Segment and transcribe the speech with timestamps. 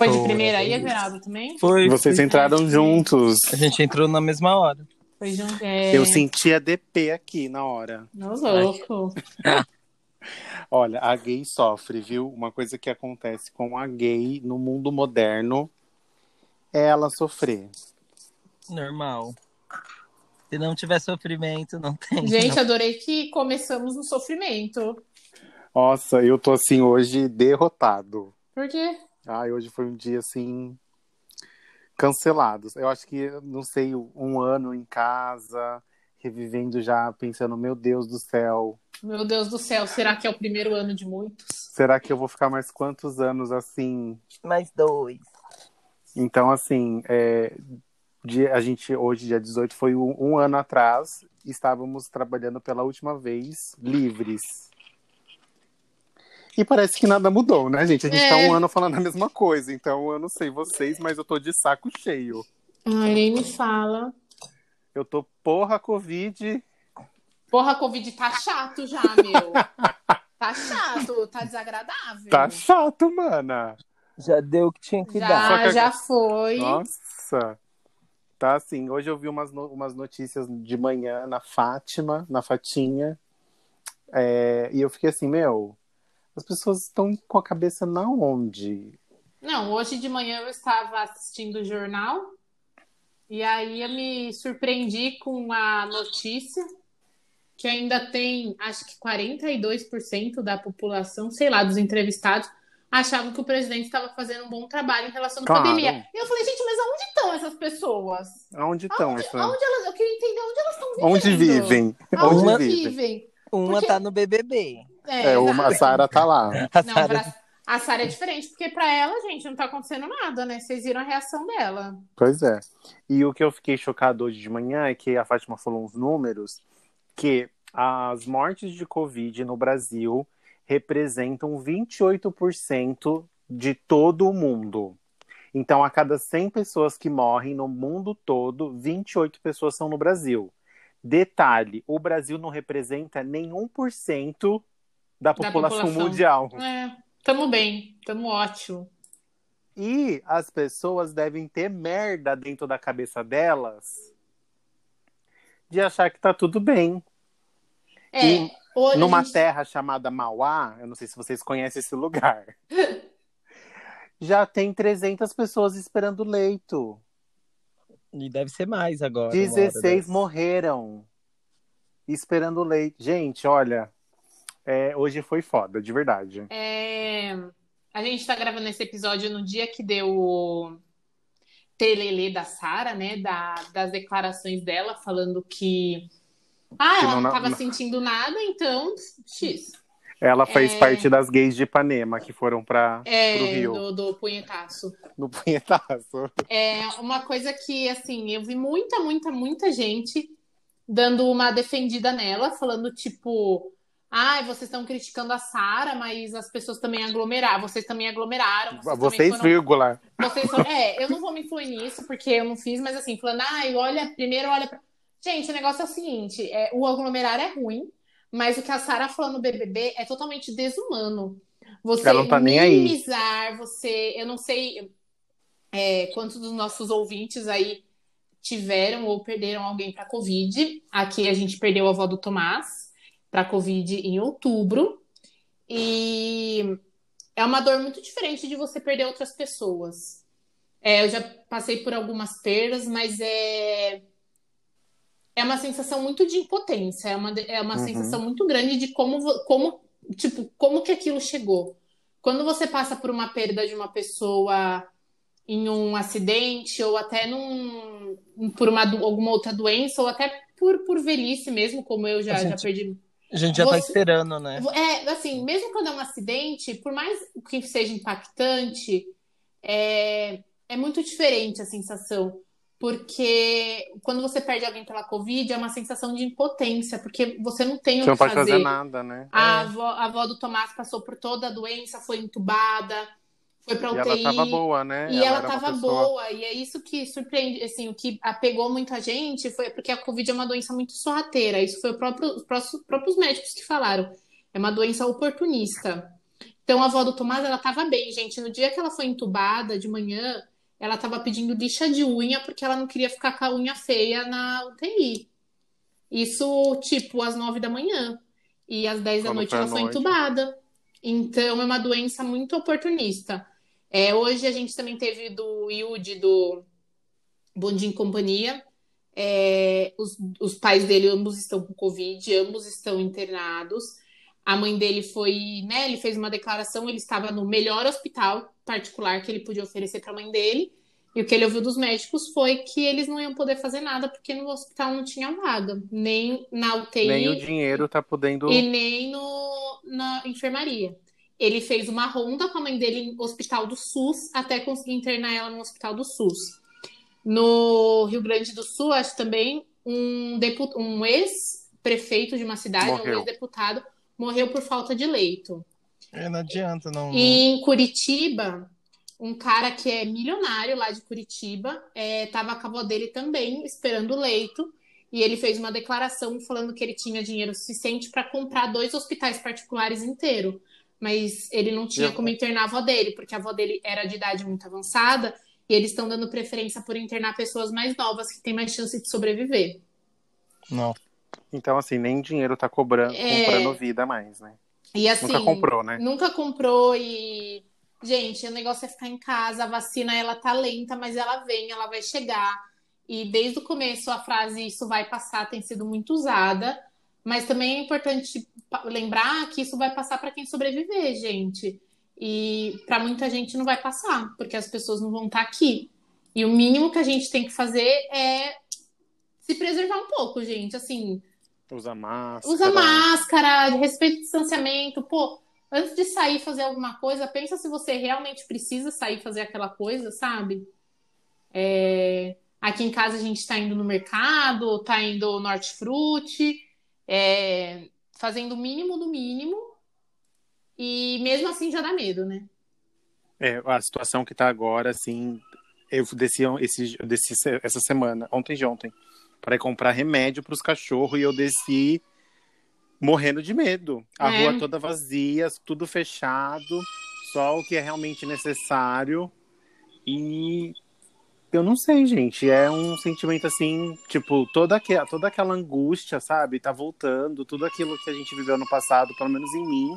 [0.00, 1.58] Foi de primeira aí, Everaldo, também?
[1.58, 1.86] Foi.
[1.86, 3.36] Vocês entraram juntos.
[3.52, 4.78] A gente entrou na mesma hora.
[5.18, 5.62] Foi junto.
[5.62, 5.94] É...
[5.94, 8.08] Eu senti a DP aqui na hora.
[8.14, 9.14] Não, louco.
[10.70, 12.30] Olha, a gay sofre, viu?
[12.30, 15.68] Uma coisa que acontece com a gay no mundo moderno
[16.72, 17.68] é ela sofrer.
[18.70, 19.34] Normal.
[20.48, 22.26] Se não tiver sofrimento, não tem.
[22.26, 25.02] Gente, adorei que começamos no sofrimento.
[25.74, 28.32] Nossa, eu tô assim hoje derrotado.
[28.54, 28.98] Por quê?
[29.32, 30.76] Ai, hoje foi um dia assim
[31.96, 32.68] cancelado.
[32.74, 35.80] Eu acho que, não sei, um ano em casa,
[36.18, 40.36] revivendo já, pensando, meu Deus do céu, Meu Deus do céu, será que é o
[40.36, 41.46] primeiro ano de muitos?
[41.72, 44.18] será que eu vou ficar mais quantos anos assim?
[44.42, 45.18] Mais dois.
[46.16, 47.56] Então, assim, é,
[48.24, 53.16] dia- a gente, hoje, dia 18, foi um, um ano atrás, estávamos trabalhando pela última
[53.16, 54.69] vez livres.
[56.58, 58.06] E parece que nada mudou, né, gente?
[58.06, 58.48] A gente tá É.
[58.48, 61.52] um ano falando a mesma coisa, então eu não sei vocês, mas eu tô de
[61.52, 62.44] saco cheio.
[62.84, 64.12] Ai, nem me fala.
[64.94, 66.62] Eu tô porra Covid.
[67.50, 69.52] Porra, Covid tá chato já, meu.
[70.40, 72.30] Tá chato, tá desagradável.
[72.30, 73.76] Tá chato, mana.
[74.16, 75.48] Já deu o que tinha que dar.
[75.48, 76.56] Só Já, que- já foi.
[76.56, 77.58] Nossa.
[78.38, 83.18] Tá assim, hoje eu vi umas, no- umas notícias de manhã na Fátima, na Fatinha.
[84.14, 85.76] é, e eu fiquei assim, meu,
[86.36, 88.98] as pessoas estão com a cabeça na onde?
[89.40, 92.20] Não, hoje de manhã eu estava assistindo o jornal
[93.28, 96.62] e aí eu me surpreendi com a notícia
[97.56, 102.48] que ainda tem, acho que 42% da população, sei lá, dos entrevistados,
[102.90, 105.62] achavam que o presidente estava fazendo um bom trabalho em relação à Claro.
[105.64, 106.04] pandemia.
[106.12, 108.28] E eu falei, gente, mas aonde estão essas pessoas?
[108.54, 109.38] Aonde estão essa...
[109.38, 111.06] Aonde elas, eu queria entender onde elas estão vivendo.
[111.12, 111.96] Onde vivem?
[112.16, 112.88] Aonde Onde vivem?
[112.90, 113.30] vivem?
[113.52, 114.86] Uma Porque- tá no BBB.
[115.06, 115.78] É, uma, a exato.
[115.78, 116.50] Sara tá lá.
[116.72, 117.34] A Não, Sara- pra...
[117.66, 120.60] a Sara é diferente, porque pra ela, gente, não tá acontecendo nada, né?
[120.60, 121.96] Vocês viram a reação dela.
[122.16, 122.60] Pois é.
[123.08, 125.94] E o que eu fiquei chocado hoje de manhã é que a Fátima falou uns
[125.94, 126.62] números
[127.16, 130.26] que as mortes de Covid no Brasil
[130.66, 134.96] representam 28% de todo o mundo.
[135.52, 140.52] Então, a cada 100 pessoas que morrem no mundo todo, 28 pessoas são no Brasil.
[141.02, 144.62] Detalhe, o Brasil não representa nenhum por cento
[145.20, 146.02] da população população.
[146.02, 146.48] mundial.
[146.60, 148.90] É, tamo bem, tamo ótimo.
[149.76, 154.12] E as pessoas devem ter merda dentro da cabeça delas
[155.68, 157.02] de achar que tá tudo bem.
[158.12, 161.94] É, E hoje Numa gente- terra chamada Mauá, eu não sei se vocês conhecem esse
[161.94, 162.44] lugar,
[164.20, 167.00] já tem 300 pessoas esperando leito.
[168.12, 169.26] E deve ser mais agora.
[169.32, 170.12] uma hora 16 dessa.
[170.12, 171.06] morreram
[172.08, 172.96] esperando leito.
[173.02, 173.88] Gente, olha,
[174.70, 176.46] é, hoje foi foda, de verdade.
[176.50, 177.36] é,
[177.92, 180.76] a gente tá gravando esse episódio no dia que deu o
[181.76, 183.16] telelê da Sara, né?
[183.16, 186.08] Da, das declarações dela, falando que.
[186.78, 188.94] Ah, Que ela não- não tava não- sentindo nada, então.
[189.26, 189.72] X.
[190.20, 190.78] Ela fez É.
[190.78, 194.92] parte das gays de Ipanema que foram para É, Rio do, do punhetaço.
[195.16, 196.30] no punhetaço.
[196.48, 200.28] É uma coisa que, assim, eu vi muita, muita, muita gente
[200.86, 203.72] dando uma defendida nela, falando tipo,
[204.10, 208.98] ai, vocês estão criticando a Sara, mas as pessoas também aglomeraram, vocês também aglomeraram, vocês,
[208.98, 210.00] Vocês, foram- vírgula.
[210.20, 213.16] vocês foram- é, eu não vou me influir nisso, porque eu não fiz, mas assim,
[213.16, 214.80] falando, ai, olha, primeiro olha pra...
[215.24, 217.90] Gente, o negócio é o seguinte, é, o aglomerar é ruim,
[218.32, 221.40] mas o que a Sara falou no BBB é totalmente desumano.
[221.84, 222.80] Você Ela não tá nem aí.
[222.80, 224.90] minimizar, você, eu não sei
[225.72, 227.84] é, quantos dos nossos ouvintes aí
[228.42, 230.82] tiveram ou perderam alguém para Covid.
[230.90, 232.89] Aqui a gente perdeu a avó do Tomás
[233.30, 235.02] para Covid em outubro.
[235.68, 236.64] E
[237.36, 240.24] é uma dor muito diferente de você perder outras pessoas.
[240.82, 244.02] É, eu já passei por algumas perdas, mas é
[245.34, 247.78] é uma sensação muito de impotência, é uma, é uma Uhum.
[247.78, 249.80] sensação muito grande de como, como,
[250.16, 251.78] tipo, como que aquilo chegou.
[252.20, 254.86] Quando você passa por uma perda de uma pessoa
[255.48, 258.16] em um acidente, ou até num,
[258.56, 260.28] por uma, alguma outra doença, ou até
[260.58, 262.96] por, por velhice mesmo, como eu já, A já perdi
[263.32, 264.60] A gente já tá Você- esperando, né?
[264.74, 267.18] é, assim, mesmo quando é um acidente, por mais
[267.48, 269.06] que seja impactante,
[269.62, 272.40] é, é muito diferente a sensação.
[272.78, 277.76] Porque quando você perde alguém pela Covid, é uma sensação de impotência, porque você não
[277.76, 278.52] tem o Você não que pode fazer.
[278.52, 279.28] fazer nada, né?
[279.30, 279.64] A, É.
[279.64, 283.06] avó, a avó do Tomás passou por toda a doença, foi entubada,
[283.70, 284.22] foi pra E UTI.
[284.22, 285.12] ela tava boa, né?
[285.12, 288.70] E ela, uma tava pessoa- boa, e é isso que surpreende, assim, o que apegou
[288.70, 291.60] muita gente foi porque a Covid é uma doença muito sorrateira.
[291.62, 294.10] Isso foi o próprio, os próprios, próprios médicos que falaram.
[294.52, 296.12] É uma doença oportunista.
[296.64, 298.40] Então a avó do Tomás, ela tava bem, gente.
[298.40, 300.42] No dia que ela foi entubada de manhã,
[300.78, 304.24] ela tava pedindo lixa de unha porque ela não queria ficar com a unha feia
[304.26, 305.28] na UTI.
[306.10, 308.18] Isso, tipo, às nove da manhã.
[308.68, 309.96] E às dez da Quando noite ela foi noite.
[309.98, 310.58] entubada.
[311.02, 313.46] Então é uma doença muito oportunista.
[313.90, 316.64] É, hoje a gente também teve do Yudi, do
[317.82, 318.62] em Companhia.
[319.14, 323.84] É, os, os pais dele ambos estão com Covid, ambos estão internados.
[324.44, 325.86] A mãe dele foi, né?
[325.86, 330.12] Ele fez uma declaração, ele estava no melhor hospital particular que ele podia oferecer para
[330.12, 330.72] a mãe dele.
[331.14, 334.08] E o que ele ouviu dos médicos foi que eles não iam poder fazer nada
[334.08, 338.50] porque no hospital não tinha vaga, nem na UTI Nem o dinheiro tá podendo.
[338.50, 340.96] e nem no, na enfermaria.
[341.40, 345.32] Ele fez uma ronda com a mãe dele no hospital do SUS até conseguir internar
[345.32, 346.60] ela no hospital do SUS.
[347.24, 350.38] No Rio Grande do Sul, acho também um,
[350.76, 353.18] um ex-prefeito de uma cidade, um Morreu.
[353.18, 353.82] ex-deputado,
[354.18, 355.64] morreu por falta de leito.
[356.12, 357.12] É, não adianta, não.
[357.12, 358.70] E em Curitiba,
[359.18, 363.64] um cara que é milionário lá de Curitiba, é, tava com a avó dele também
[363.64, 364.72] esperando o leito.
[365.12, 369.38] E ele fez uma declaração falando que ele tinha dinheiro suficiente para comprar dois hospitais
[369.38, 370.54] particulares inteiros.
[371.00, 374.16] Mas ele não tinha como internar a avó dele, porque a avó dele era de
[374.16, 375.34] idade muito avançada.
[375.68, 379.08] E eles estão dando preferência por internar pessoas mais novas que têm mais chance de
[379.08, 379.80] sobreviver.
[380.70, 380.94] Não.
[381.52, 383.44] Então, assim, nem dinheiro tá cobrando, É.
[383.44, 384.54] comprando vida mais, né?
[384.94, 385.98] E assim, Nunca comprou, né?
[385.98, 387.64] Nunca comprou e.
[388.02, 391.70] Gente, o negócio é ficar em casa, a vacina ela tá lenta, mas ela vem,
[391.70, 392.52] ela vai chegar.
[393.08, 396.78] E desde o começo a frase isso vai passar tem sido muito usada,
[397.24, 398.48] mas também é importante
[398.84, 401.80] lembrar que isso vai passar para quem sobreviver, gente.
[402.18, 405.90] E para muita gente não vai passar, porque as pessoas não vão estar aqui.
[406.34, 408.56] E o mínimo que a gente tem que fazer é
[409.40, 410.76] se preservar um pouco, gente.
[410.76, 411.22] Assim,
[411.70, 412.54] Usa máscara.
[412.54, 415.02] Usa máscara, respeita o distanciamento.
[415.02, 415.40] Pô,
[415.70, 420.10] antes de sair fazer alguma coisa, pensa se você realmente precisa sair fazer aquela coisa,
[420.10, 420.66] sabe?
[421.52, 426.60] É, Aqui em casa a gente tá indo no mercado, tá indo no hortifruti,
[427.12, 429.56] é, fazendo o mínimo do mínimo.
[430.78, 432.48] E mesmo assim já dá medo, né?
[433.40, 435.40] É, a situação que tá agora, assim,
[435.90, 438.92] eu desci, esse, desci essa semana, ontem de ontem,
[439.40, 442.00] para ir comprar remédio para os cachorros e eu desci
[443.00, 444.06] morrendo de medo.
[444.18, 444.42] A É.
[444.42, 446.80] rua toda vazia, tudo fechado,
[447.32, 449.30] só o que é realmente necessário.
[450.06, 450.72] E
[451.52, 456.60] eu não sei, gente, é um sentimento assim, tipo, toda, aque- toda aquela angústia, sabe,
[456.60, 459.96] tá voltando, tudo aquilo que a gente viveu no passado, pelo menos em mim,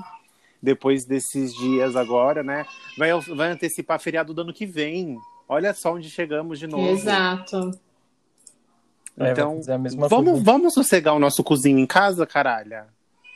[0.62, 2.66] depois desses dias agora, né?
[2.98, 5.18] Vai, vai antecipar feriado do ano que vem.
[5.48, 6.88] Olha só onde chegamos de novo.
[6.88, 7.72] Exato.
[9.20, 10.44] É, Então, mesma vamos, coisa.
[10.44, 12.84] vamos sossegar o nosso cozinho em casa, caralho?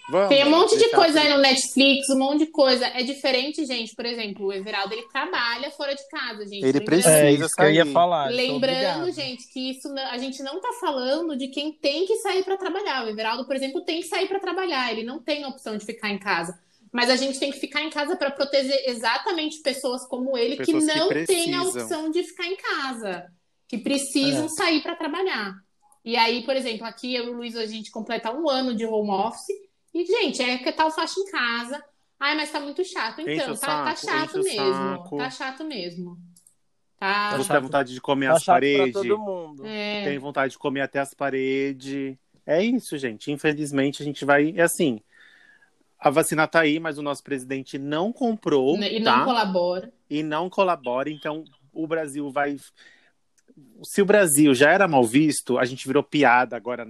[0.10, 0.30] Vamos.
[0.30, 2.86] Tem um monte de coisa aí no Netflix, um monte de coisa.
[2.88, 3.94] É diferente, gente.
[3.94, 6.64] Por exemplo, o Everaldo ele trabalha fora de casa, gente.
[6.64, 8.30] Ele Lembrando- precisa É isso que eu ia falar.
[8.32, 12.56] Lembrando, gente, que isso a gente não tá falando de quem tem que sair para
[12.56, 13.06] trabalhar.
[13.06, 14.92] O Everaldo, por exemplo, tem que sair para trabalhar.
[14.92, 16.58] Ele não tem a opção de ficar em casa.
[16.92, 20.72] Mas a gente tem que ficar em casa para proteger exatamente pessoas como ele que
[20.72, 23.26] Pessoas que não têm a opção de ficar em casa,
[23.68, 24.50] que precisam É.
[24.50, 25.54] sair para trabalhar.
[26.06, 28.86] E aí, por exemplo, aqui eu e o Luiz a gente completa um ano de
[28.86, 29.48] home office
[30.02, 31.84] e gente, é que tal faixa em casa.
[32.20, 33.22] Ai, mas tá muito chato.
[33.22, 34.98] Então, o tá, tá saco, chato enche o mesmo.
[34.98, 35.18] saco.
[35.18, 36.18] Tá chato mesmo.
[37.00, 37.32] Tá.
[37.32, 37.54] Você chato.
[37.54, 39.66] tem vontade de comer Tá as chato paredes, todo mundo.
[39.66, 40.04] É.
[40.04, 42.16] tem vontade de comer até as paredes.
[42.46, 43.32] É isso, gente.
[43.32, 44.54] Infelizmente, a gente vai.
[44.56, 45.00] É assim.
[46.00, 48.78] A vacina tá aí, mas o nosso presidente não comprou.
[48.82, 49.18] E tá?
[49.18, 49.94] não colabora.
[50.08, 52.56] e não colabora, então o Brasil vai.
[53.84, 56.88] Se o Brasil já era mal visto, a gente virou piada agora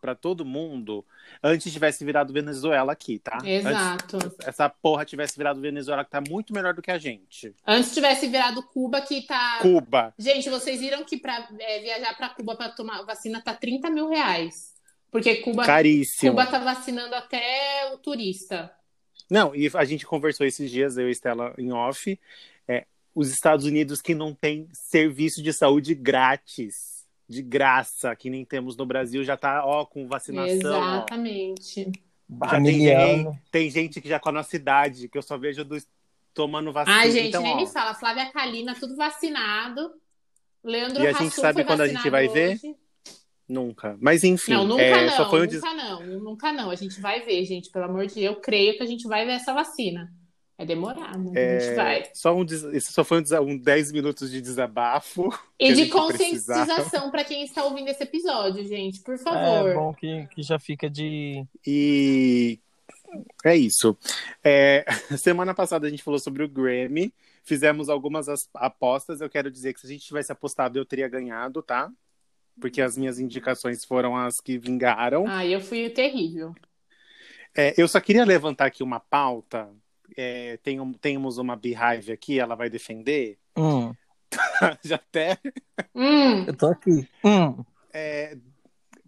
[0.00, 1.04] pra todo mundo,
[1.42, 3.38] antes tivesse virado Venezuela aqui, tá?
[3.44, 4.16] Exato.
[4.16, 7.54] Antes essa porra tivesse virado Venezuela, que tá muito melhor do que a gente.
[7.66, 9.58] Antes tivesse virado Cuba, que tá.
[9.60, 10.14] Cuba.
[10.18, 14.08] Gente, vocês viram que pra é, viajar pra Cuba pra tomar vacina tá 30 mil
[14.08, 14.74] reais.
[15.10, 16.32] Porque Cuba, Caríssimo.
[16.32, 18.70] Cuba tá vacinando até o turista.
[19.30, 22.18] Não, e a gente conversou esses dias, eu e Estela em off.
[22.66, 26.97] É, os Estados Unidos que não tem serviço de saúde grátis.
[27.28, 30.80] De graça, que nem temos no Brasil, já tá, ó, com vacinação.
[30.80, 30.94] ó.
[30.96, 31.92] Exatamente.
[32.42, 35.86] Já tem, gente, tem gente que já tá na cidade, que eu só vejo dos,
[36.34, 36.96] tomando vacina.
[36.96, 37.94] Ai, gente, então, nem ó, me fala.
[37.94, 39.92] Flávia Kalina, tudo vacinado.
[40.62, 42.54] Leandro E a gente sabe quando a gente vai ver?
[42.54, 42.76] hoje.
[43.48, 43.96] Nunca.
[44.00, 45.62] Mas enfim, Não, nunca é, não, só foi um nunca des...
[45.62, 46.70] não, nunca não.
[46.70, 48.26] A gente vai ver, gente, pelo amor de Deus.
[48.26, 50.12] Eu creio que a gente vai ver essa vacina.
[50.60, 52.00] É demorar, mas a gente vai.
[52.00, 55.28] é, só um, Isso só foi um, um 10 minutos de desabafo.
[55.56, 59.74] E de conscientização para quem está ouvindo esse episódio, gente, por É favor.
[59.74, 61.44] bom que, que já fica de.
[61.64, 62.58] E
[63.44, 63.96] é isso.
[64.42, 64.84] É,
[65.16, 67.14] semana passada a gente falou sobre o Grammy.
[67.44, 69.20] Fizemos algumas as- apostas.
[69.20, 71.88] Eu quero dizer que se a gente tivesse apostado, eu teria ganhado, tá?
[72.60, 75.24] Porque as minhas indicações foram as que vingaram.
[75.28, 76.52] Ah, eu fui terrível.
[77.56, 79.68] É, eu só queria levantar aqui uma pauta.
[80.16, 83.38] É, tem um- temos uma Beehive aqui, ela vai defender.
[83.56, 83.92] Hum,
[84.84, 85.38] Já até
[85.94, 87.08] Hum, eu tô aqui.
[87.24, 87.64] Hum.
[87.92, 88.36] é,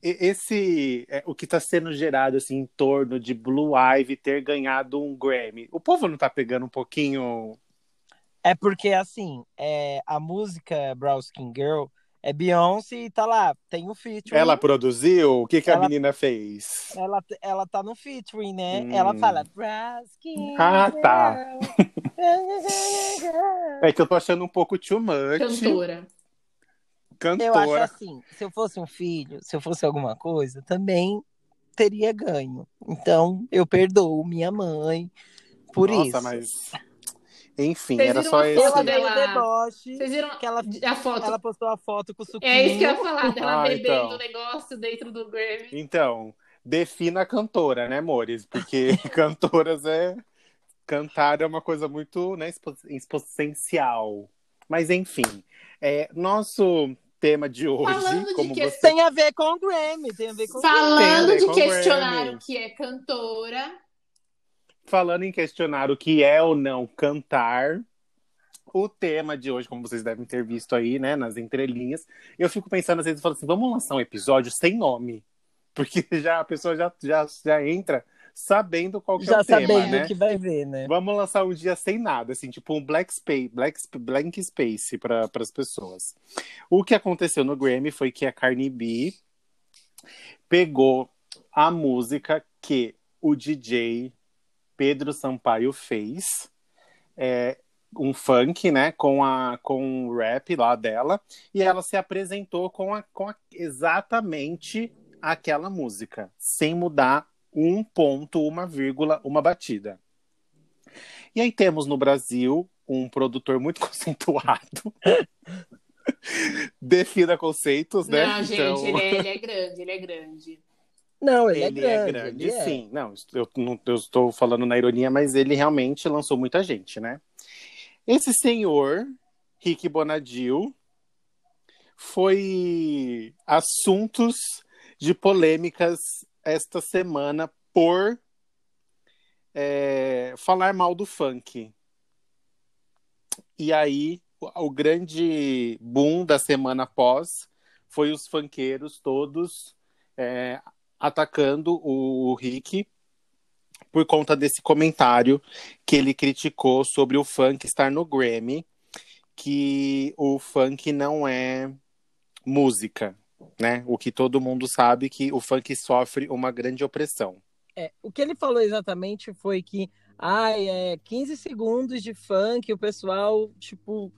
[0.03, 5.03] esse é, o que está sendo gerado assim em torno de Blue Ivy ter ganhado
[5.03, 5.69] um Grammy.
[5.71, 7.53] O povo não tá pegando um pouquinho
[8.43, 11.85] É porque, assim, é, a música Brown Skin Girl
[12.23, 14.39] é Beyoncé e tá lá, tem o featuring.
[14.39, 15.43] Ela produziu?
[15.43, 16.93] O que, que a Ela- menina fez?
[16.97, 18.83] Ela, ela tá no featuring, né?
[18.83, 18.93] Hum.
[18.93, 19.45] Ela fala
[20.59, 21.37] Ah, tá.
[23.83, 25.39] É que eu tô achando um pouco too much.
[25.39, 26.07] cantora.
[27.39, 27.85] Eu acho Cantora.
[27.85, 31.23] assim, se eu fosse um filho, se eu fosse alguma coisa, também
[31.77, 32.67] teria ganho.
[32.87, 35.11] Então, eu perdoo minha mãe
[35.73, 36.23] por Nossa, isso.
[36.23, 36.73] mas.
[37.63, 38.83] Enfim, Vocês era só esse.
[38.85, 41.25] Dela- deboche Vocês viram que ela, a foto?
[41.27, 42.51] ela postou a foto com o suquinho.
[42.53, 44.09] É isso que eu ia falar, dela Ah, bebendo então.
[44.11, 45.69] o negócio dentro do Grammy.
[45.73, 48.47] Então, defina a cantora, né, amores?
[48.47, 50.17] Porque cantoras é.
[50.87, 54.29] Cantar é uma coisa muito né, expo- exponencial.
[54.69, 55.45] Mas, enfim,
[55.81, 58.81] é, nosso tema de hoje, Falando de como que- você.
[58.81, 60.77] Tem a ver com o Grammy, tem a ver com o Grammy.
[60.79, 62.35] Falando Tem, né, de com questionar Grammy.
[62.37, 63.73] o que é cantora,
[64.85, 67.81] Falando em questionar o que é ou não cantar,
[68.73, 72.07] o tema de hoje, como vocês devem ter visto aí, né, nas entrelinhas,
[72.39, 75.25] eu fico pensando às vezes, falo assim, vamos lançar um episódio sem nome,
[75.75, 79.61] porque já a pessoa já, já, já entra sabendo qual que é Já o tema,
[79.61, 80.07] sabendo né?
[80.07, 80.87] que vai ver, né?
[80.89, 85.29] Vamos lançar um dia sem nada, assim, tipo um black space, black, blank space para
[85.39, 86.15] as pessoas.
[86.69, 89.15] O que aconteceu no Grammy foi que a Cardi B
[90.49, 91.11] pegou
[91.53, 94.13] a música que o DJ
[94.81, 96.51] Pedro Sampaio fez,
[97.15, 97.59] é,
[97.99, 101.21] um funk, né, com a com o rap lá dela,
[101.53, 108.41] e ela se apresentou com, a, com a- exatamente aquela música, sem mudar um ponto,
[108.41, 110.01] uma vírgula, uma batida.
[111.35, 114.95] E aí temos no Brasil um produtor muito conceituado.
[116.81, 118.25] Defina conceitos, né?
[118.25, 120.61] Não, gente, Então, ele, é, ele é grande, ele é grande.
[121.21, 122.45] Não, ele, ele é grande.
[122.45, 122.65] ele é.
[122.65, 122.89] sim.
[122.93, 127.21] Não, eu não eu estou falando na ironia, mas ele realmente lançou muita gente, né?
[128.07, 129.07] Esse senhor,
[129.59, 130.75] Rick Bonadil,
[131.97, 134.37] foi assuntos
[134.99, 135.99] de polêmicas
[136.43, 138.19] esta semana por
[139.55, 141.71] é, falar mal do funk.
[143.59, 147.47] E aí, o, o grande boom da semana após
[147.89, 149.77] foi os funkeiros todos
[150.17, 150.61] é,
[151.01, 152.87] atacando o Rick
[153.91, 155.43] por conta desse comentário
[155.85, 158.65] que ele criticou sobre o funk estar no Grammy,
[159.35, 161.73] que o funk não é
[162.45, 163.17] música,
[163.59, 163.83] né?
[163.87, 167.43] O que todo mundo sabe que o funk sofre uma grande opressão.
[167.75, 172.79] É, o que ele falou exatamente foi que ai, é 15 segundos de funk, o
[172.79, 174.13] pessoal, tipo,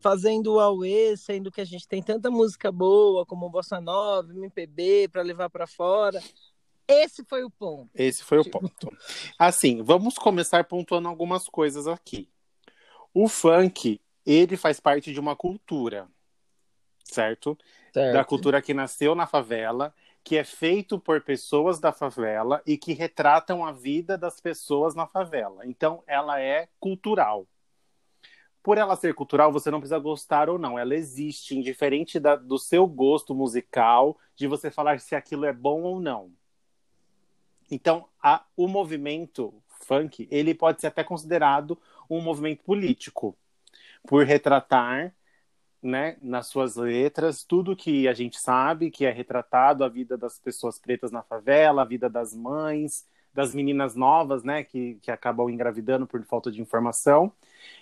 [0.00, 5.08] fazendo o Aue, sendo que a gente tem tanta música boa como Bossa Nova, MPB,
[5.08, 6.22] para levar para fora.
[6.86, 7.90] Esse foi o ponto.
[7.94, 8.88] Esse foi o Tipo- ponto.
[9.38, 12.28] Assim, vamos começar pontuando algumas coisas aqui.
[13.12, 16.08] O funk, ele faz parte de uma cultura,
[17.04, 17.56] certo?
[17.92, 18.12] Certo?
[18.12, 22.92] da cultura que nasceu na favela, que é feito por pessoas da favela e que
[22.92, 25.66] retratam a vida das pessoas na favela.
[25.66, 27.46] Então, ela é cultural.
[28.62, 30.78] Por ela ser cultural, você não precisa gostar ou não.
[30.78, 35.82] Ela existe, indiferente da, do seu gosto musical, de você falar se aquilo é bom
[35.82, 36.30] ou não.
[37.70, 43.36] Então, a, o movimento funk, ele pode ser até considerado um movimento político,
[44.06, 45.14] por retratar,
[45.82, 50.38] né, nas suas letras, tudo que a gente sabe que é retratado, a vida das
[50.38, 55.48] pessoas pretas na favela, a vida das mães, das meninas novas, né, que, que acabam
[55.48, 57.32] engravidando por falta de informação.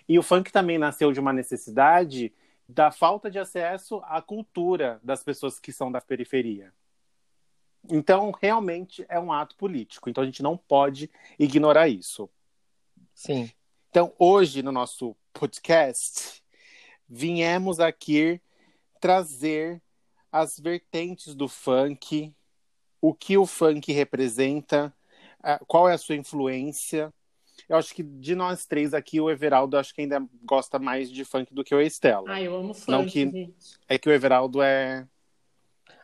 [0.08, 2.32] E o funk também nasceu de uma necessidade
[2.68, 6.72] da falta de acesso à cultura das pessoas que são da periferia.
[7.88, 10.10] Então, realmente é um ato político.
[10.10, 12.28] Então, a gente não pode ignorar isso.
[13.14, 13.50] Sim.
[13.90, 16.42] Então, hoje, no nosso podcast,
[17.08, 18.40] viemos aqui
[19.00, 19.80] trazer
[20.32, 22.34] as vertentes do funk,
[23.00, 24.92] o que o funk representa,
[25.66, 27.14] qual é a sua influência.
[27.68, 31.24] Eu acho que de nós três aqui, o Everaldo acho que ainda gosta mais de
[31.24, 32.24] funk do que o Estela.
[32.28, 33.20] Ah, eu amo funk, Não que...
[33.20, 33.54] gente.
[33.88, 35.06] É que o Everaldo é.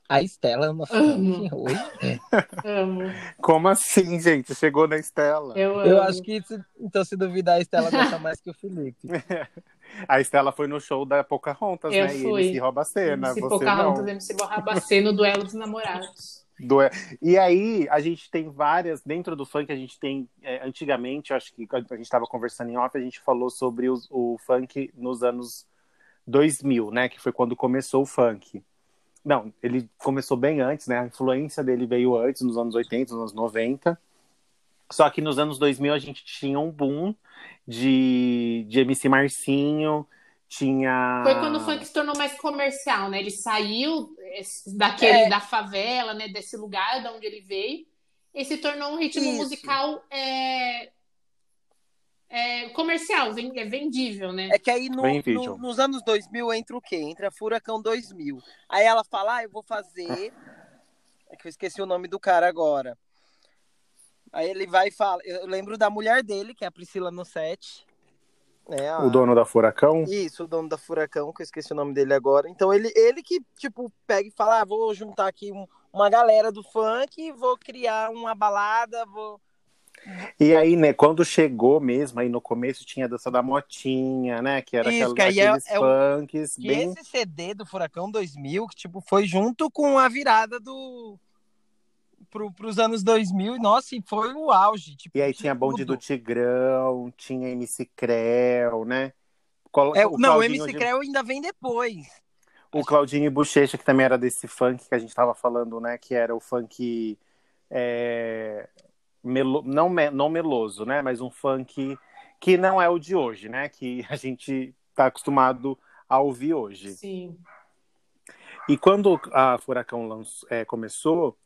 [0.09, 1.35] A Estela é uma Amo.
[1.49, 2.21] funk hoje.
[2.65, 3.01] Amo.
[3.41, 4.55] Como assim, gente?
[4.55, 5.57] Chegou na Estela.
[5.57, 5.89] Eu amo.
[5.89, 8.99] Eu acho que, se- então, se duvidar, a Estela gosta mais que o Felipe.
[10.09, 12.17] A Estela foi no show da Pocahontas, Eu né?
[12.17, 12.43] E fui.
[12.45, 13.29] ele se rouba a cena.
[13.29, 14.09] MC Você Pocahontas, não.
[14.09, 16.42] MC Borrabacê no duelo dos namorados.
[16.63, 16.79] Do-
[17.21, 19.03] E aí, a gente tem várias.
[19.03, 20.29] Dentro do funk, a gente tem.
[20.43, 24.09] é, antigamente, acho que a gente estava conversando em off, a gente falou sobre os-
[24.11, 25.67] o funk nos anos
[26.27, 27.09] 2000, né?
[27.09, 28.63] Que foi quando começou o funk.
[29.25, 31.01] Não, ele começou bem antes, né?
[31.01, 33.99] A influência dele veio antes, nos anos 80, nos anos 90.
[34.91, 37.15] Só que nos anos 2000 a gente tinha um boom
[37.67, 40.07] de, de MC Marcinho,
[40.59, 41.23] tinha.
[41.25, 43.19] Foi quando o funk se tornou mais comercial, né?
[43.21, 44.43] Ele saiu eh,
[44.77, 45.29] daquele É.
[45.29, 46.29] da favela, né?
[46.29, 47.87] Desse lugar de onde ele veio,
[48.35, 49.43] e se tornou um ritmo Isso.
[49.43, 50.91] musical é,
[52.29, 54.51] é, comercial, é vendível, né?
[54.53, 56.97] É que aí no- no- nos anos 2000 entra o quê?
[56.97, 58.39] Entra Furacão 2000.
[58.69, 60.33] Aí ela fala, ah, eu vou fazer...
[61.31, 62.95] É que eu esqueci o nome do cara agora.
[64.31, 65.23] Aí ele vai e fala...
[65.25, 67.25] Eu lembro da mulher dele, que é a Priscila no
[68.69, 70.05] Né, a- O dono da Furacão.
[70.05, 72.49] Isso, o dono da Furacão, que eu esqueci o nome dele agora.
[72.49, 76.51] Então ele, ele que, tipo, pega e fala, ah, vou juntar aqui um- uma galera
[76.53, 79.41] do funk, vou criar uma balada, vou...
[80.41, 84.61] E aí, né, quando chegou mesmo, aí no começo tinha a dança da motinha, né?
[84.63, 85.83] Que era Isso, aquela, que é- aqueles é o-
[86.19, 86.91] funks Que bem.
[86.93, 91.19] esse CD do Furacão 2000, que, tipo, foi junto com a virada do...
[92.33, 94.97] Pro, pros anos 2000, e, nossa, e foi o auge.
[94.97, 96.01] Tipo, E aí tinha bonde do tudo.
[96.01, 99.13] Tigrão, tinha MC Creu, né?
[99.71, 102.07] Colo- É, não, o MC de- Creu ainda vem depois.
[102.73, 105.99] O Claudinho e Bochecha, que também era desse funk que a gente tava falando, né?
[105.99, 107.19] Que era o funk.
[107.71, 108.67] é,
[109.23, 111.01] melo- não, me- não meloso, né?
[111.03, 111.99] Mas um funk
[112.41, 113.69] que não é o de hoje, né?
[113.69, 116.93] Que a gente tá acostumado a ouvir hoje.
[116.95, 117.39] Sim.
[118.69, 121.37] E quando a Furacão lanç- é, começou,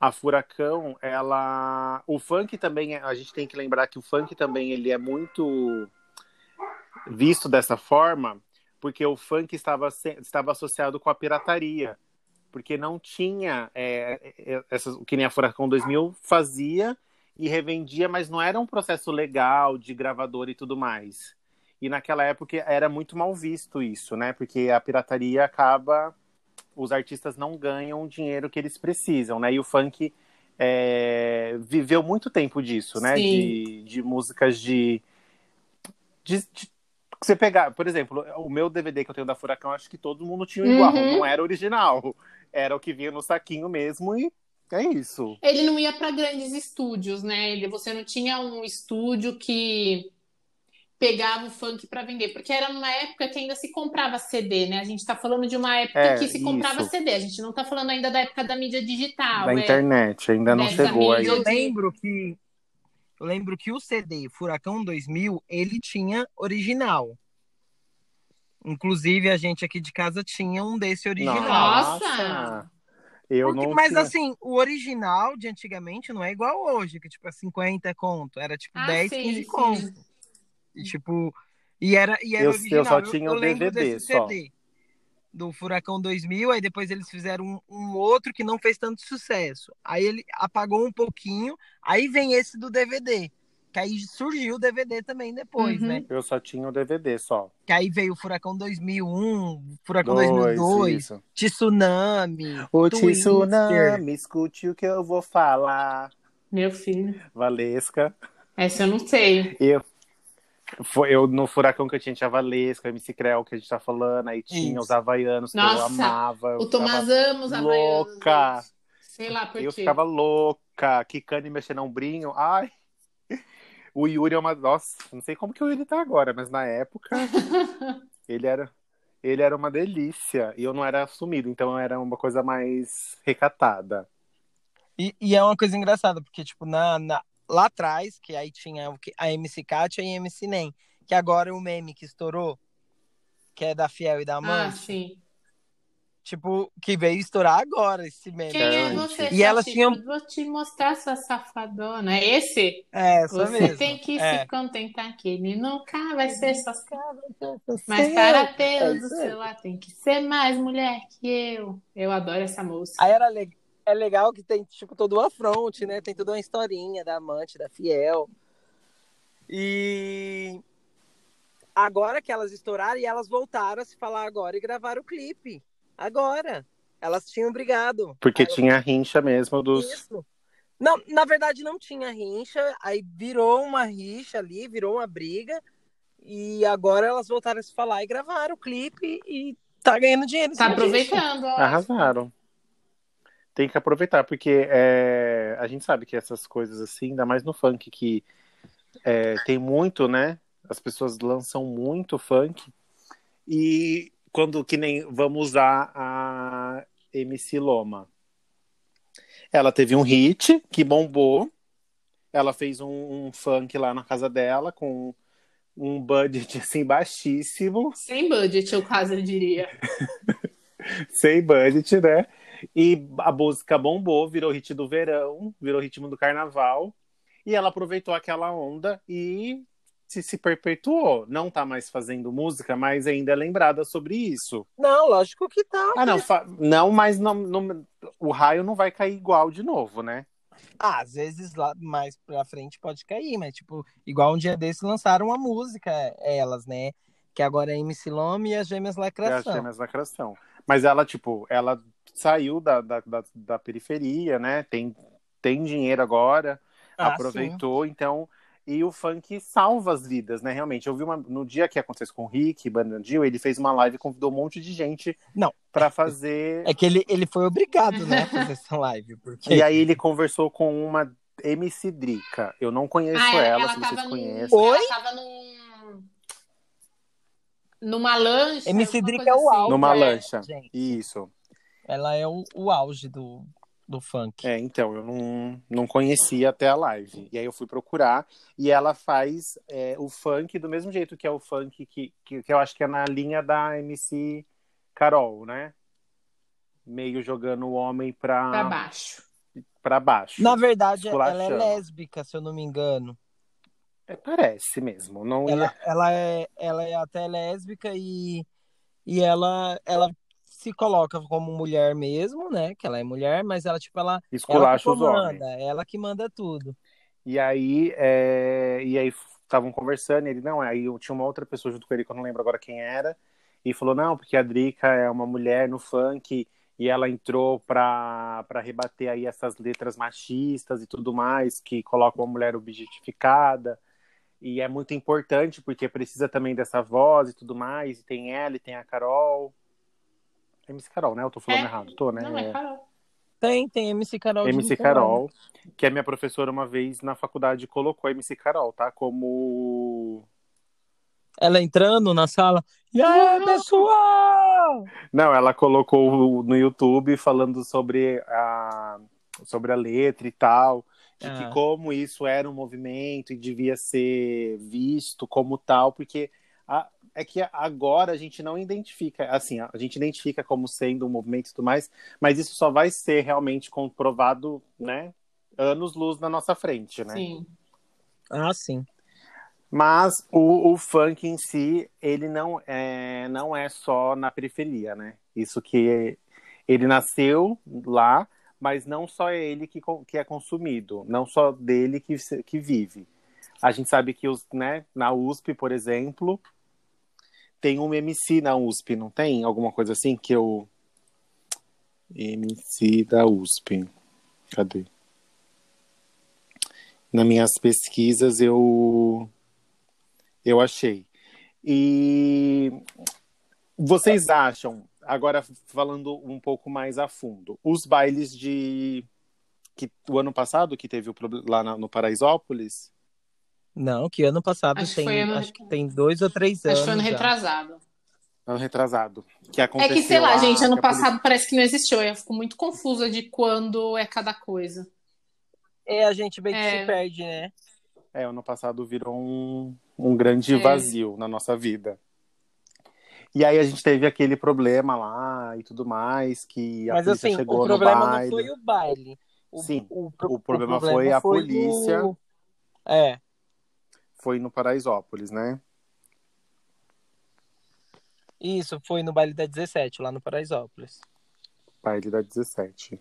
[0.00, 4.34] a Furacão, ela, o funk também, é- a gente tem que lembrar que o funk
[4.34, 5.88] também ele é muito
[7.06, 8.40] visto dessa forma,
[8.80, 11.98] porque o funk estava estava associado com a pirataria,
[12.52, 16.96] porque não tinha é, é, essas, o que nem a Furacão 2000 fazia
[17.36, 21.36] e revendia, mas não era um processo legal de gravador e tudo mais.
[21.80, 24.32] E naquela época era muito mal visto isso, né?
[24.32, 26.14] Porque a pirataria acaba
[26.82, 29.52] os artistas não ganham o dinheiro que eles precisam, né?
[29.52, 30.12] E o funk
[30.58, 33.20] é, viveu muito tempo disso, né?
[33.20, 35.02] De, de músicas de,
[36.24, 36.70] de, de-
[37.22, 40.24] Você pegar, por exemplo, o meu DVD que eu tenho da Furacão, acho que todo
[40.26, 41.10] mundo tinha igual, Uhum.
[41.10, 42.14] não era original.
[42.52, 44.32] Era o que vinha no saquinho mesmo e
[44.72, 45.38] é isso.
[45.40, 47.50] Ele não ia para grandes estúdios, né?
[47.52, 50.10] Ele, você não tinha um estúdio que
[50.98, 54.80] pegava o funk para vender, porque era numa época que ainda se comprava CD, né?
[54.80, 56.90] A gente tá falando de uma época É, que se comprava isso.
[56.90, 57.12] CD.
[57.14, 59.46] A gente não tá falando ainda da época da mídia digital.
[59.46, 59.60] da é.
[59.62, 61.24] internet, ainda não Dessa chegou aí.
[61.24, 62.36] Eu lembro que
[63.20, 67.16] eu lembro que o CD Furacão 2000, ele tinha original.
[68.64, 71.40] Inclusive a gente aqui de casa tinha um desse original.
[71.42, 72.70] Nossa!
[73.30, 77.08] Eu Porque- não mas tinha- assim, o original de antigamente não é igual hoje, que
[77.08, 79.46] tipo é 50 conto, era tipo Ah, 10, sim, 15 sim.
[79.46, 80.07] conto.
[80.78, 81.34] E tipo,
[81.80, 82.84] e era e era Eu- eu original.
[82.84, 84.26] só tinha o lembro DVD desse só.
[84.28, 84.52] CD
[85.32, 89.70] do Furacão 2000, aí depois eles fizeram um, um outro que não fez tanto sucesso.
[89.84, 93.30] Aí ele apagou um pouquinho, aí vem esse do DVD.
[93.70, 95.88] Que aí surgiu o DVD também depois, Uhum.
[95.88, 96.04] né?
[96.08, 97.50] Eu só tinha o DVD só.
[97.66, 101.22] Que aí veio o Furacão 2001, Furacão Dois, 2002, isso.
[101.34, 103.12] Tsunami, O Twister.
[103.32, 106.10] tsunami, escute o que eu vou falar.
[106.50, 107.20] Meu filho.
[107.34, 108.14] Valesca.
[108.56, 109.54] Essa eu não sei.
[109.60, 109.84] Eu
[110.84, 113.80] Foi eu, no Furacão que eu tinha tinha Valesca, MC Creu, que a gente tá
[113.80, 114.80] falando, aí tinha Isso.
[114.80, 116.48] os Havaianos que eu Nossa, amava.
[116.50, 118.06] eu O Tomás ama os havaianos.
[118.08, 118.64] louca.
[119.00, 119.80] Sei lá por Eu quê.
[119.80, 122.32] ficava louca, quicando e mexendo a ombrinho.
[122.36, 122.70] Ai.
[123.94, 124.54] O Yuri é uma.
[124.54, 127.08] Nossa, não sei como que o Yuri tá agora, mas na época
[128.28, 128.70] ele era.
[129.20, 130.54] Ele era uma delícia.
[130.56, 134.08] E eu não era assumido, então era uma coisa mais recatada.
[134.96, 138.92] E, e é uma coisa engraçada, porque, tipo, na, na- lá atrás, que aí tinha
[139.18, 140.74] a MC Katia e a MC Nem,
[141.06, 142.58] que agora é o meme que estourou,
[143.54, 145.16] que é da Fiel e da Ah, Amante, sim.
[146.22, 148.52] tipo, que veio estourar agora esse meme.
[148.52, 148.94] Quem é Antes.
[149.16, 149.28] você?
[149.32, 152.18] E elas tinham- Vou te mostrar sua safadona.
[152.18, 152.86] É esse?
[152.92, 153.78] É, essa Você mesmo.
[153.78, 154.40] tem que é.
[154.40, 156.72] se contentar que ele nunca vai ser só
[157.40, 161.80] Mas Mas para ter É o do celular tem que ser mais mulher que eu.
[161.96, 163.02] Eu adoro essa música.
[163.02, 163.56] Aí era le-
[163.88, 166.00] é legal que tem, tipo, todo o afronte, né?
[166.02, 168.28] Tem toda uma historinha da amante, da Fiel.
[169.48, 170.60] E
[171.74, 175.62] agora que elas estouraram, e elas voltaram a se falar agora e gravaram o clipe.
[175.96, 176.66] Agora.
[177.00, 178.16] Elas tinham brigado.
[178.20, 179.90] Porque Aí- tinha rincha mesmo dos.
[179.90, 180.26] Isso.
[180.78, 185.62] Não, na verdade não tinha rincha, aí virou uma rixa ali, virou uma briga.
[186.24, 190.54] E agora elas voltaram a se falar e gravaram o clipe e tá ganhando dinheiro.
[190.54, 191.56] Tá aproveitando, ó.
[191.56, 192.32] Arrasaram.
[193.58, 197.52] Tem que aproveitar, porque é, a gente sabe que essas coisas assim, ainda mais no
[197.52, 198.22] funk, que
[199.04, 200.38] é, tem muito, né?
[200.70, 202.72] As pessoas lançam muito funk.
[203.48, 208.08] E quando que nem vamos usar a MC Loma.
[209.52, 211.52] Ela teve um hit que bombou.
[212.32, 215.12] Ela fez um, um funk lá na casa dela com
[215.76, 217.90] um budget assim baixíssimo.
[217.96, 219.68] Sem budget, eu quase diria.
[221.10, 222.24] sem budget, né?
[222.74, 226.94] E a música bombou, virou hit do verão, virou ritmo do carnaval.
[227.46, 229.64] E ela aproveitou aquela onda e
[230.06, 231.26] se, se perpetuou.
[231.28, 234.66] Não tá mais fazendo música, mas ainda é lembrada sobre isso.
[234.76, 235.92] Não, lógico que tá.
[235.96, 237.86] Ah, não, fa- não mas não, não-
[238.18, 240.26] o raio não vai cair igual de novo, né?
[240.78, 244.82] Ah, às vezes lá mais pra frente pode cair, mas tipo, igual um dia desses
[244.82, 245.90] lançaram uma música,
[246.20, 246.92] elas, né?
[247.34, 249.52] Que agora é MC Lome e as Gêmeas É a Lacração.
[249.52, 250.36] Gêmeas Lacração.
[250.66, 251.82] Mas ela, tipo, ela
[252.14, 254.62] saiu da, da, da, da periferia, né?
[254.64, 254.94] Tem,
[255.40, 256.60] tem dinheiro agora.
[256.96, 258.28] Ah, aproveitou, então.
[258.66, 260.52] E o funk salva as vidas, né?
[260.52, 260.88] Realmente.
[260.88, 261.16] Eu vi uma.
[261.16, 264.34] No dia que aconteceu com o Rick, Bandandil, ele fez uma live e convidou um
[264.34, 265.54] monte de gente Não.
[265.72, 266.62] pra fazer.
[266.66, 269.96] É que ele, ele foi obrigado, né, a fazer essa live, porque E aí ele
[269.96, 271.10] conversou com uma
[271.42, 272.54] MC Drica.
[272.60, 274.58] Eu não conheço Ah, ela, ela se vocês num- conhecem.
[274.58, 274.76] Oi?
[274.76, 275.58] Ela tava num.
[277.80, 278.68] Numa lancha.
[278.68, 279.70] MC Drica é o assim.
[279.70, 280.42] Numa é, lancha.
[280.42, 280.68] gente.
[280.74, 281.30] Isso.
[281.88, 283.42] Ela é o, o auge do,
[283.88, 284.46] do funk.
[284.46, 287.28] É, então, eu não, não conhecia até a live.
[287.32, 288.26] E aí eu fui procurar.
[288.58, 292.42] E ela faz é, o funk do mesmo jeito que é o funk que, que,
[292.42, 294.44] que eu acho que é na linha da MC
[294.94, 295.72] Carol, né?
[296.84, 299.22] Meio jogando o homem pra, Pra baixo.
[299.82, 300.42] pra baixo.
[300.42, 303.16] Na verdade, ela é lésbica, se eu não me engano.
[304.06, 305.24] É, parece mesmo.
[305.24, 308.42] Não Ela, ela, é, ela é até lésbica e,
[309.06, 310.10] e ela, ela
[310.58, 312.74] se coloca como mulher mesmo, né?
[312.74, 315.38] Que ela é mulher, mas ela, tipo, ela, ela que esculacha os homens.
[315.38, 316.76] comanda, ela que manda tudo.
[317.24, 321.46] E aí, é, e aí estavam conversando, e ele, não, aí eu tinha uma outra
[321.46, 323.16] pessoa junto com ele, que eu não lembro agora quem era,
[323.64, 328.44] e falou, não, porque a Drica é uma mulher no funk, e ela entrou pra,
[328.48, 333.78] pra rebater aí essas letras machistas e tudo mais, que colocam a mulher objetificada,
[334.42, 338.56] e é muito importante, porque precisa também dessa voz e tudo mais, e tem ela,
[338.56, 339.54] e tem a Carol...
[340.68, 341.22] É MC Carol, né?
[341.22, 341.64] Eu tô falando É.
[341.64, 342.20] errado, tô, né?
[342.22, 342.86] Não, é Carol.
[343.40, 344.82] Tem, tem MC Carol MC Niterói.
[344.94, 345.30] Carol,
[345.76, 348.90] que a minha professora uma vez na faculdade colocou a MC Carol, tá?
[348.90, 350.24] Como.
[351.40, 352.64] Ela entrando na sala.
[352.92, 354.84] E aí, pessoal?
[355.12, 358.98] Não, ela colocou no YouTube falando sobre a,
[359.44, 360.84] sobre a letra e tal,
[361.20, 361.34] de Ah.
[361.34, 366.28] que como isso era um movimento e devia ser visto como tal, porque
[367.14, 371.48] é que agora a gente não identifica, assim, a gente identifica como sendo um movimento
[371.48, 371.90] e tudo mais,
[372.20, 375.12] mas isso só vai ser realmente comprovado, né?
[375.56, 377.14] Anos-luz na nossa frente, né?
[377.14, 377.46] Sim.
[378.30, 378.84] Ah, sim.
[379.70, 385.14] Mas o, o funk em si, ele não é, não é só na periferia, né?
[385.36, 386.16] Isso que
[386.66, 388.26] ele nasceu lá,
[388.60, 393.06] mas não só é ele que, que é consumido, não só dele que, que vive.
[393.60, 396.40] A gente sabe que os, né, na USP, por exemplo,
[397.60, 399.44] tem um MC na USP, não tem?
[399.44, 400.68] Alguma coisa assim que eu.
[402.14, 403.86] MC da USP.
[404.50, 404.86] Cadê?
[407.12, 409.28] Nas minhas pesquisas eu
[410.44, 411.06] Eu achei.
[411.62, 412.72] E
[413.76, 419.04] vocês acham, agora falando um pouco mais a fundo, os bailes de
[419.76, 421.14] que o ano passado que teve o
[421.46, 422.90] lá no Paraisópolis?
[423.78, 426.58] Não, que ano passado Acho que tem, foi ano- acho que tem dois ou três
[426.64, 426.78] Acho anos.
[426.80, 427.08] que foi ano já.
[427.10, 427.76] retrasado.
[428.46, 429.24] Ano retrasado.
[429.52, 431.54] Que É aconteceu que, sei lá, a- gente, ano que a polícia- passado parece que
[431.56, 432.02] não existiu.
[432.02, 434.86] Eu fico muito confusa de quando é cada coisa.
[435.86, 436.80] É, a gente meio que É.
[436.80, 437.52] se perde, né?
[438.12, 440.58] É, ano passado virou um, um grande É.
[440.58, 441.98] vazio na nossa vida.
[443.34, 447.28] E aí a gente teve aquele problema lá e tudo mais, que a Mas polícia
[447.28, 448.30] assim, chegou o problema no não baile.
[448.30, 449.18] foi o baile.
[449.52, 449.86] O, Sim,
[450.16, 452.00] pro- o problema foi a polícia.
[452.02, 452.16] do-
[452.86, 453.18] É,
[454.18, 455.60] Foi no Paraisópolis, né?
[458.40, 461.00] isso, foi no baile da 17, lá no Paraisópolis.
[461.82, 463.00] Baile da 17.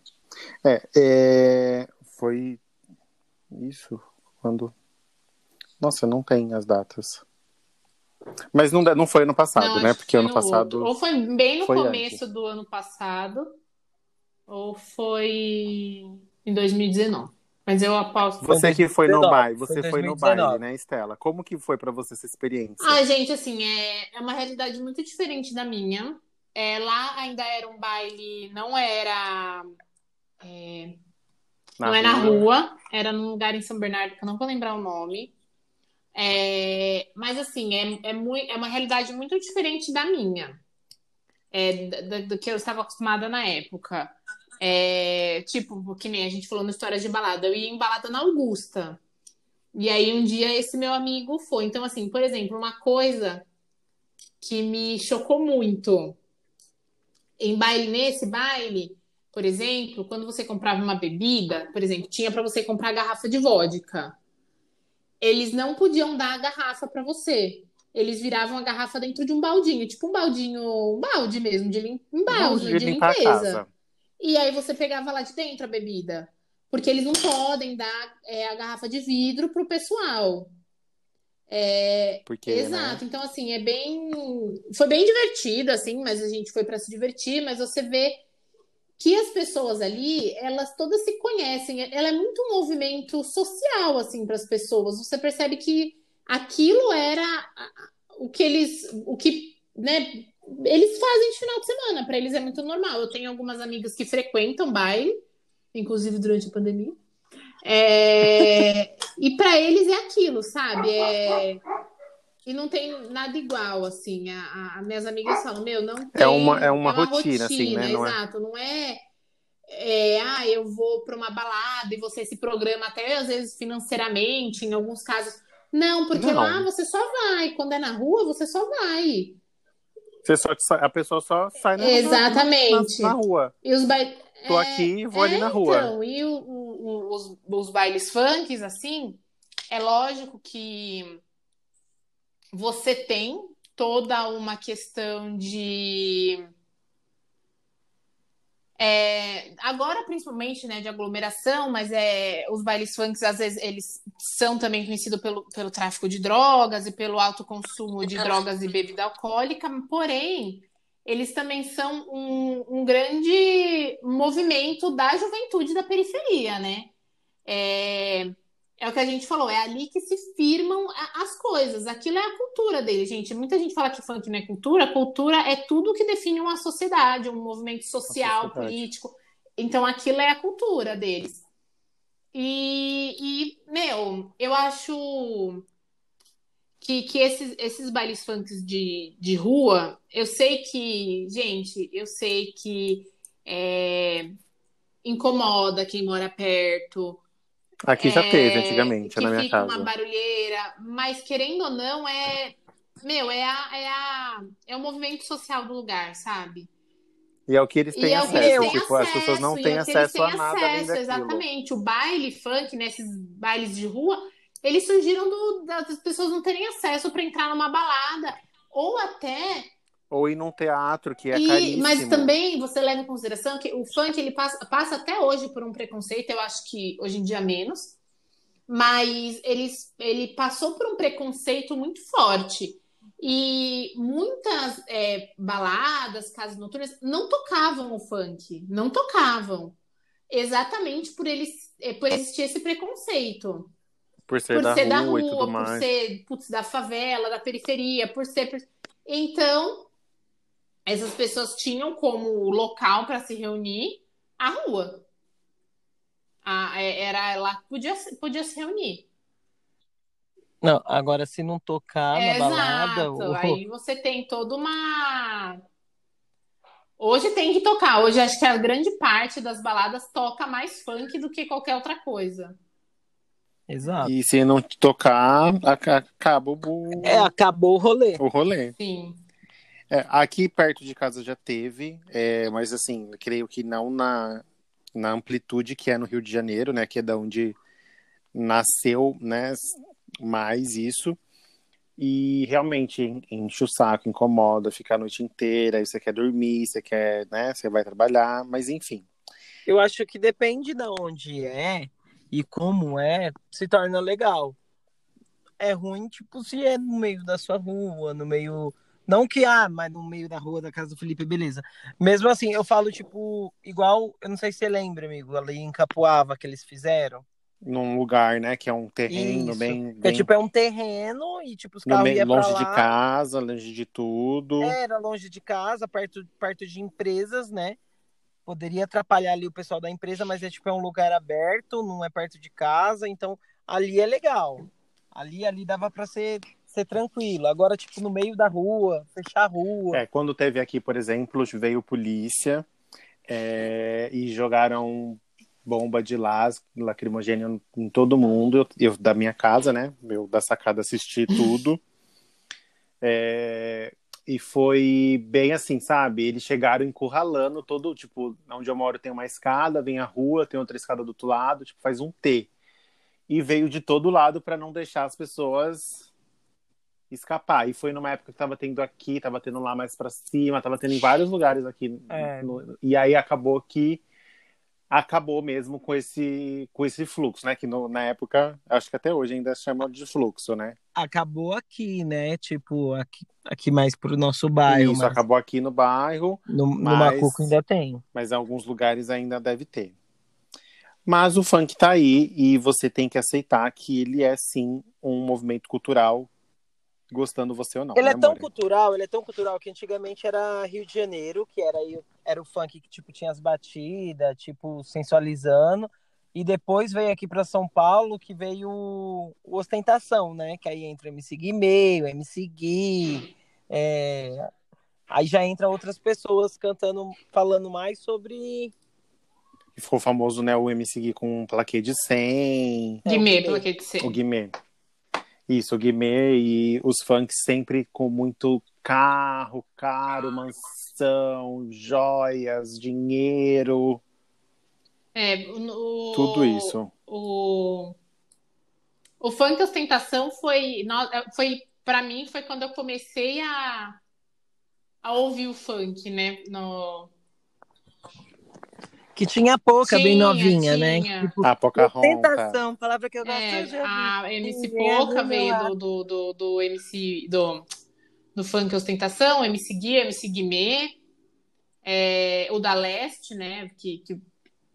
[0.66, 2.60] É, é, foi
[3.52, 4.02] isso
[4.42, 4.74] quando.
[5.80, 7.24] Nossa, não tem as datas.
[8.52, 9.94] Mas não, não foi ano passado, Não, né?
[9.94, 10.80] Porque ano no passado.
[10.80, 10.86] outro.
[10.86, 13.56] Ou foi bem no foi começo do ano passado,
[14.46, 16.04] ou foi
[16.46, 17.37] em 2019.
[17.68, 18.46] Mas eu aposto.
[18.48, 20.48] Você que foi no 2019, baile, foi você foi no 2019.
[20.48, 21.18] baile, né, Estela?
[21.18, 22.86] Como que foi pra você essa experiência?
[22.88, 26.18] Ah, gente, assim, é, é uma realidade muito diferente da minha.
[26.56, 29.64] É, lá ainda era um baile, não era.
[30.44, 30.96] é,
[31.80, 34.76] não é na rua, era num lugar em São Bernardo, que eu não vou lembrar
[34.76, 35.34] o nome.
[36.16, 40.60] É, mas, assim, é, é, mui- é uma realidade muito diferente da minha,
[41.52, 44.12] é, da- do que eu estava acostumada na época.
[44.60, 48.10] É, tipo, que nem a gente falou no História de Balada, eu ia em balada
[48.10, 49.00] na Augusta.
[49.74, 51.66] E aí, um dia, esse meu amigo foi.
[51.66, 53.46] Então, assim, por exemplo, uma coisa
[54.40, 56.16] que me chocou muito
[57.40, 58.98] em baile, nesse baile,
[59.32, 63.38] por exemplo, quando você comprava uma bebida, por exemplo, tinha para você comprar garrafa de
[63.38, 64.18] vodka.
[65.22, 67.64] Eles não podiam dar a garrafa para você.
[67.94, 71.80] Eles viravam a garrafa dentro de um baldinho, tipo um baldinho, um balde mesmo, de
[71.80, 72.00] lim...
[72.12, 73.68] um balde de de limpeza.
[74.20, 76.28] E aí você pegava lá de dentro a bebida.
[76.70, 80.50] Porque eles não podem dar é, a garrafa de vidro pro pessoal.
[81.50, 83.04] É, Porque, Exato.
[83.04, 83.08] né?
[83.08, 84.12] Então, assim, é bem.
[84.76, 88.14] Foi bem divertido, assim, mas a gente foi para se divertir, mas você vê
[89.00, 91.82] que as pessoas ali, elas todas se conhecem.
[91.94, 94.98] Ela é muito um movimento social, assim, para as pessoas.
[94.98, 97.50] Você percebe que aquilo era
[98.18, 98.90] o que eles.
[99.06, 100.26] O que, né?
[100.64, 103.00] Eles fazem de final de semana, para eles é muito normal.
[103.02, 105.14] Eu tenho algumas amigas que frequentam baile,
[105.76, 106.94] inclusive durante a pandemia.
[107.64, 110.90] É, E para eles é aquilo, sabe?
[110.92, 111.60] É...
[112.46, 114.30] E não tem nada igual, assim.
[114.30, 116.24] A, a- as minhas amigas falam, meu, não tem.
[116.24, 117.90] É uma- é uma rotina, assim, né?
[117.90, 118.98] Não é- Exato, não é,
[119.68, 124.66] é, ah, eu vou para uma balada e você se programa até às vezes financeiramente,
[124.66, 125.34] em alguns casos.
[125.74, 126.36] Não, porque Não.
[126.36, 127.50] lá você só vai.
[127.52, 129.34] Quando é na rua, você só vai.
[130.28, 133.02] Você só, a pessoa só sai na, Exatamente.
[133.02, 133.54] na, na rua.
[133.64, 133.96] E os ba...
[134.48, 135.78] Tô É, aqui e vou ali é, na rua.
[135.78, 139.18] Então, e o- o- os, os bailes funks, assim,
[139.70, 141.20] é lógico que
[142.54, 143.40] você tem
[143.76, 146.46] toda uma questão de.
[148.80, 154.60] É, agora, principalmente, né, de aglomeração, mas é, os bailes funks, às vezes, eles são
[154.60, 159.04] também conhecidos pelo, pelo tráfico de drogas e pelo alto consumo de drogas e bebida
[159.04, 160.62] alcoólica, porém,
[161.04, 166.90] eles também são um, um grande movimento da juventude da periferia, né?
[167.46, 168.30] É,
[168.80, 171.88] é o que a gente falou, é ali que se firmam a- as coisas.
[171.88, 173.34] Aquilo é a cultura deles, gente.
[173.34, 174.94] Muita gente fala que funk não é cultura.
[174.94, 179.16] Cultura é tudo que define uma sociedade, um movimento social, político.
[179.58, 181.44] Então, aquilo é a cultura deles.
[182.34, 185.64] E, e, meu, eu acho
[186.80, 192.54] que, que esses, esses bailes funks de, de rua, eu sei que, gente, eu sei
[192.54, 193.08] que
[193.44, 194.30] é,
[195.04, 197.20] incomoda quem mora perto.
[197.86, 199.76] Aqui já é, teve antigamente, na minha fica casa.
[199.76, 202.56] uma barulheira, mas querendo ou não, é.
[203.04, 206.68] Meu, é, a, é, a, é o movimento social do lugar, sabe?
[207.48, 208.38] E é o que eles E têm é que acesso.
[208.44, 210.82] eles têm tipo, as pessoas não acesso, e têm é acesso a têm nada além
[210.82, 211.02] acesso.
[211.02, 211.74] Exatamente.
[211.74, 214.22] O baile funk, né, esses bailes de rua,
[214.64, 218.36] eles surgiram do, das pessoas não terem acesso para entrar numa balada.
[218.72, 219.64] Ou até.
[220.10, 221.84] Ou ir num teatro, que é e- caríssimo.
[221.84, 225.64] mas também você leva em consideração que o funk ele passa, passa até hoje por
[225.64, 227.98] um preconceito, eu acho que hoje em dia menos.
[228.66, 232.80] Mas eles, ele passou por um preconceito muito forte.
[233.22, 238.66] E muitas é, baladas, casas noturnas, não tocavam o funk.
[238.70, 239.74] Não tocavam.
[240.30, 243.70] Exatamente por, eles, é, por existir esse preconceito.
[244.28, 245.80] Por ser, por da, ser rua da rua, por mais.
[245.80, 248.68] ser putz, da favela, da periferia, por ser.
[249.06, 249.87] Então,
[250.88, 254.02] essas pessoas tinham como local para se reunir
[254.40, 255.06] a rua.
[256.46, 259.06] A- é- era lá que podia, se- podia se reunir.
[260.62, 263.18] Não, agora se não tocar na balada, Exato.
[263.18, 265.62] o- Aí você tem toda uma.
[266.98, 268.00] Hoje tem que tocar.
[268.02, 272.00] Hoje acho que a grande parte das baladas toca mais funk do que qualquer outra
[272.00, 272.58] coisa.
[273.68, 274.10] Exato.
[274.10, 278.16] E se não tocar, aca- acaba o, É, acabou o rolê.
[278.20, 278.72] o rolê.
[278.74, 279.14] Sim.
[279.90, 284.44] É, aqui perto de casa já teve, é, mas assim, creio que não na,
[284.94, 286.86] na amplitude que é no Rio de Janeiro, né?
[286.86, 287.56] Que é da onde
[288.34, 289.54] nasceu, né?
[290.20, 291.18] Mais isso.
[291.98, 296.68] E realmente en- enche o saco, incomoda, fica a noite inteira, aí você quer dormir,
[296.68, 297.54] você quer, né?
[297.54, 299.06] Você vai trabalhar, mas enfim.
[299.66, 301.90] Eu acho que depende de onde é
[302.32, 304.56] e como é, se torna legal.
[305.58, 308.74] É ruim, tipo, se é no meio da sua rua, no meio.
[309.08, 311.64] Não que, ah, mas no meio da rua da casa do Felipe, beleza.
[311.98, 315.72] Mesmo assim, eu falo, tipo, igual, eu não sei se você lembra, amigo, ali em
[315.72, 317.26] Capuava que eles fizeram.
[317.60, 318.56] Num lugar, né?
[318.58, 319.60] Que é um terreno Isso.
[319.60, 322.66] bem, é bem tipo, é um terreno e, tipo, os carros meio, iam longe de
[322.66, 324.62] casa, longe de tudo.
[324.64, 327.78] Era longe de casa, perto, perto de empresas, né?
[328.46, 332.04] Poderia atrapalhar ali o pessoal da empresa, mas é tipo é um lugar aberto, não
[332.06, 334.66] é perto de casa, então ali é legal.
[335.12, 336.40] Ali ali dava para ser
[336.78, 337.48] ser tranquilo.
[337.48, 339.98] Agora tipo no meio da rua, fechar a rua.
[339.98, 342.66] É, quando teve aqui, por exemplo, veio polícia
[343.28, 345.20] é, e jogaram
[345.66, 348.60] bomba de las, lacrimogênio em todo mundo.
[348.60, 349.94] Eu, eu da minha casa, né?
[350.08, 351.80] Eu da sacada assisti tudo.
[353.02, 353.94] É,
[354.28, 356.24] e foi bem assim, sabe?
[356.24, 360.60] Eles chegaram encurralando todo, tipo, onde eu moro tem uma escada, vem a rua, tem
[360.60, 362.50] outra escada do outro lado, tipo, faz um T.
[363.30, 366.07] E veio de todo lado para não deixar as pessoas
[367.12, 367.68] escapar.
[367.70, 370.78] E foi numa época que tava tendo aqui, tava tendo lá mais para cima, tava
[370.78, 372.00] tendo em vários lugares aqui.
[372.10, 372.42] É.
[372.44, 374.02] no- e aí acabou que
[374.90, 377.56] acabou mesmo com esse com esse fluxo, né?
[377.56, 380.76] Que no- na época, acho que até hoje ainda chama de fluxo, né?
[380.96, 382.38] Acabou aqui, né?
[382.38, 386.76] Tipo, aqui, aqui mais pro nosso bairro, Isso mas acabou aqui no bairro, no, no
[386.82, 388.02] mas- Macuco ainda tem.
[388.14, 389.94] mas em alguns lugares ainda deve ter.
[391.06, 395.22] Mas o funk tá aí e você tem que aceitar que ele é sim um
[395.26, 396.30] movimento cultural,
[397.12, 397.96] gostando você ou não.
[397.96, 401.48] Ele né, é tão cultural, ele é tão cultural que antigamente era Rio de Janeiro,
[401.48, 405.90] que era, aí- era o funk que tipo tinha as batidas, tipo sensualizando,
[406.36, 410.58] e depois veio aqui para São Paulo que veio o o ostentação, né?
[410.58, 413.36] Que aí entra o MC Guimê, o MC Gui,
[413.70, 414.50] é,
[415.10, 418.72] aí já entra outras pessoas cantando, falando mais sobre
[419.76, 423.60] E Ficou famoso, né, o MC Gui com um plaquê de 100, É, Guimê, pelo
[423.62, 424.04] que ser.
[424.04, 424.50] o Guimê.
[425.48, 434.02] Isso, o Guimê e os funks sempre com muito carro, caro, mansão, joias, dinheiro,
[435.14, 436.92] É, o- tudo isso.
[437.08, 437.96] O,
[439.20, 440.86] o funk ostentação foi,
[441.36, 444.00] foi para mim foi quando eu comecei a,
[445.02, 446.44] a ouvir o funk, né?
[446.50, 447.10] No,
[449.18, 451.02] que tinha pouca, bem Tinha, novinha, né?
[451.02, 451.22] tinha.
[451.28, 451.98] Tipo, A Pocahontas.
[452.32, 456.34] ostentação, palavra que eu gosto é, de a MC a Poca veio do, do, do,
[456.34, 457.66] do MC do,
[458.36, 460.90] do funk ostentação, MC Gui, MC Guimê,
[461.84, 463.70] é, o da Leste, né?
[463.78, 464.18] Que, que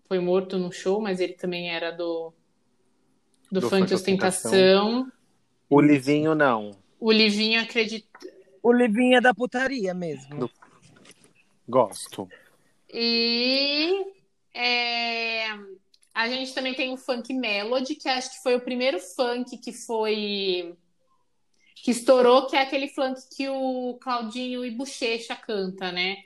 [0.08, 2.32] foi morto no show, mas ele também era do
[3.50, 5.10] do, Do funk funk ostentação.
[5.70, 6.70] O Livinho não.
[6.98, 8.06] O Livinho acredita.
[8.62, 10.36] O Livinho é da putaria mesmo.
[10.38, 10.50] Do-
[11.68, 12.28] Gosto.
[12.92, 14.04] E
[14.54, 15.46] é,
[16.14, 19.72] a gente também tem o funk melody, que acho que foi o primeiro funk que
[19.72, 20.76] foi
[21.76, 26.16] que estourou, que é aquele funk que o Claudinho e Bochecha canta, né?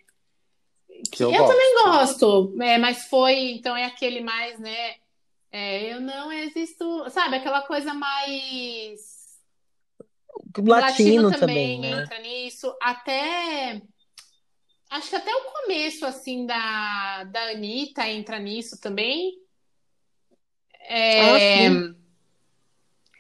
[1.11, 1.53] Que eu, eu gosto.
[1.53, 4.97] também gosto, é, mas foi, então é aquele mais, né?
[5.57, 7.37] é, eu não existo, sabe?
[7.37, 9.41] Aquela coisa mais
[10.59, 12.03] Latino, também, né?
[12.03, 12.77] entra nisso.
[12.79, 13.81] Até.
[14.91, 19.33] Acho que até o começo, assim, da, da Anitta entra nisso também.
[20.89, 21.21] É,
[21.69, 21.95] Ah,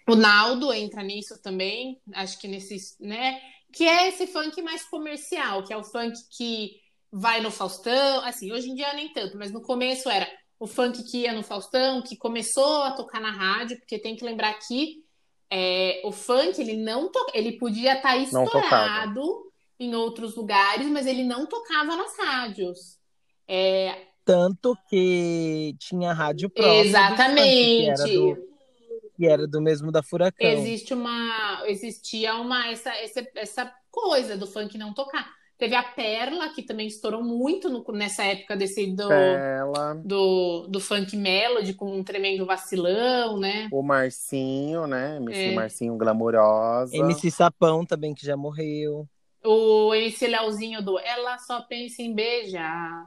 [0.09, 2.01] o Naldo entra nisso também.
[2.15, 2.97] Acho que nesse.
[3.01, 3.41] né?
[3.73, 6.81] Que é esse funk mais comercial, que é o funk que
[7.11, 8.25] vai no Faustão.
[8.25, 11.43] Assim, hoje em dia nem tanto, mas no começo era o funk que ia no
[11.43, 15.05] Faustão, que começou a tocar na rádio, porque tem que lembrar que
[15.51, 17.27] é, o funk ele não to...
[17.35, 18.25] ele podia estar tocava.
[18.25, 19.46] estourado
[19.79, 22.99] em outros lugares, mas ele não tocava nas rádios.
[23.49, 26.73] É, Tanto que tinha rádio própria.
[26.73, 27.87] do funk, que exatamente.
[27.89, 28.47] era do-
[29.17, 30.47] Que era do mesmo da Furacão.
[30.51, 31.63] Existe uma.
[31.67, 32.67] Existia uma.
[32.69, 35.27] Essa, essa, essa coisa do funk não tocar.
[35.59, 39.09] Teve a Perla, que também estourou muito no, nessa época desse do,
[40.05, 43.67] do, do, funk melody, com um tremendo vacilão, né?
[43.73, 45.17] O Marcinho, né?
[45.17, 45.55] MC é.
[45.55, 46.95] Marcinho Glamourosa.
[46.95, 49.09] MC Sapão também, que já morreu.
[49.47, 53.07] O MC Leozinho do Ela Só Pensa em Beijar.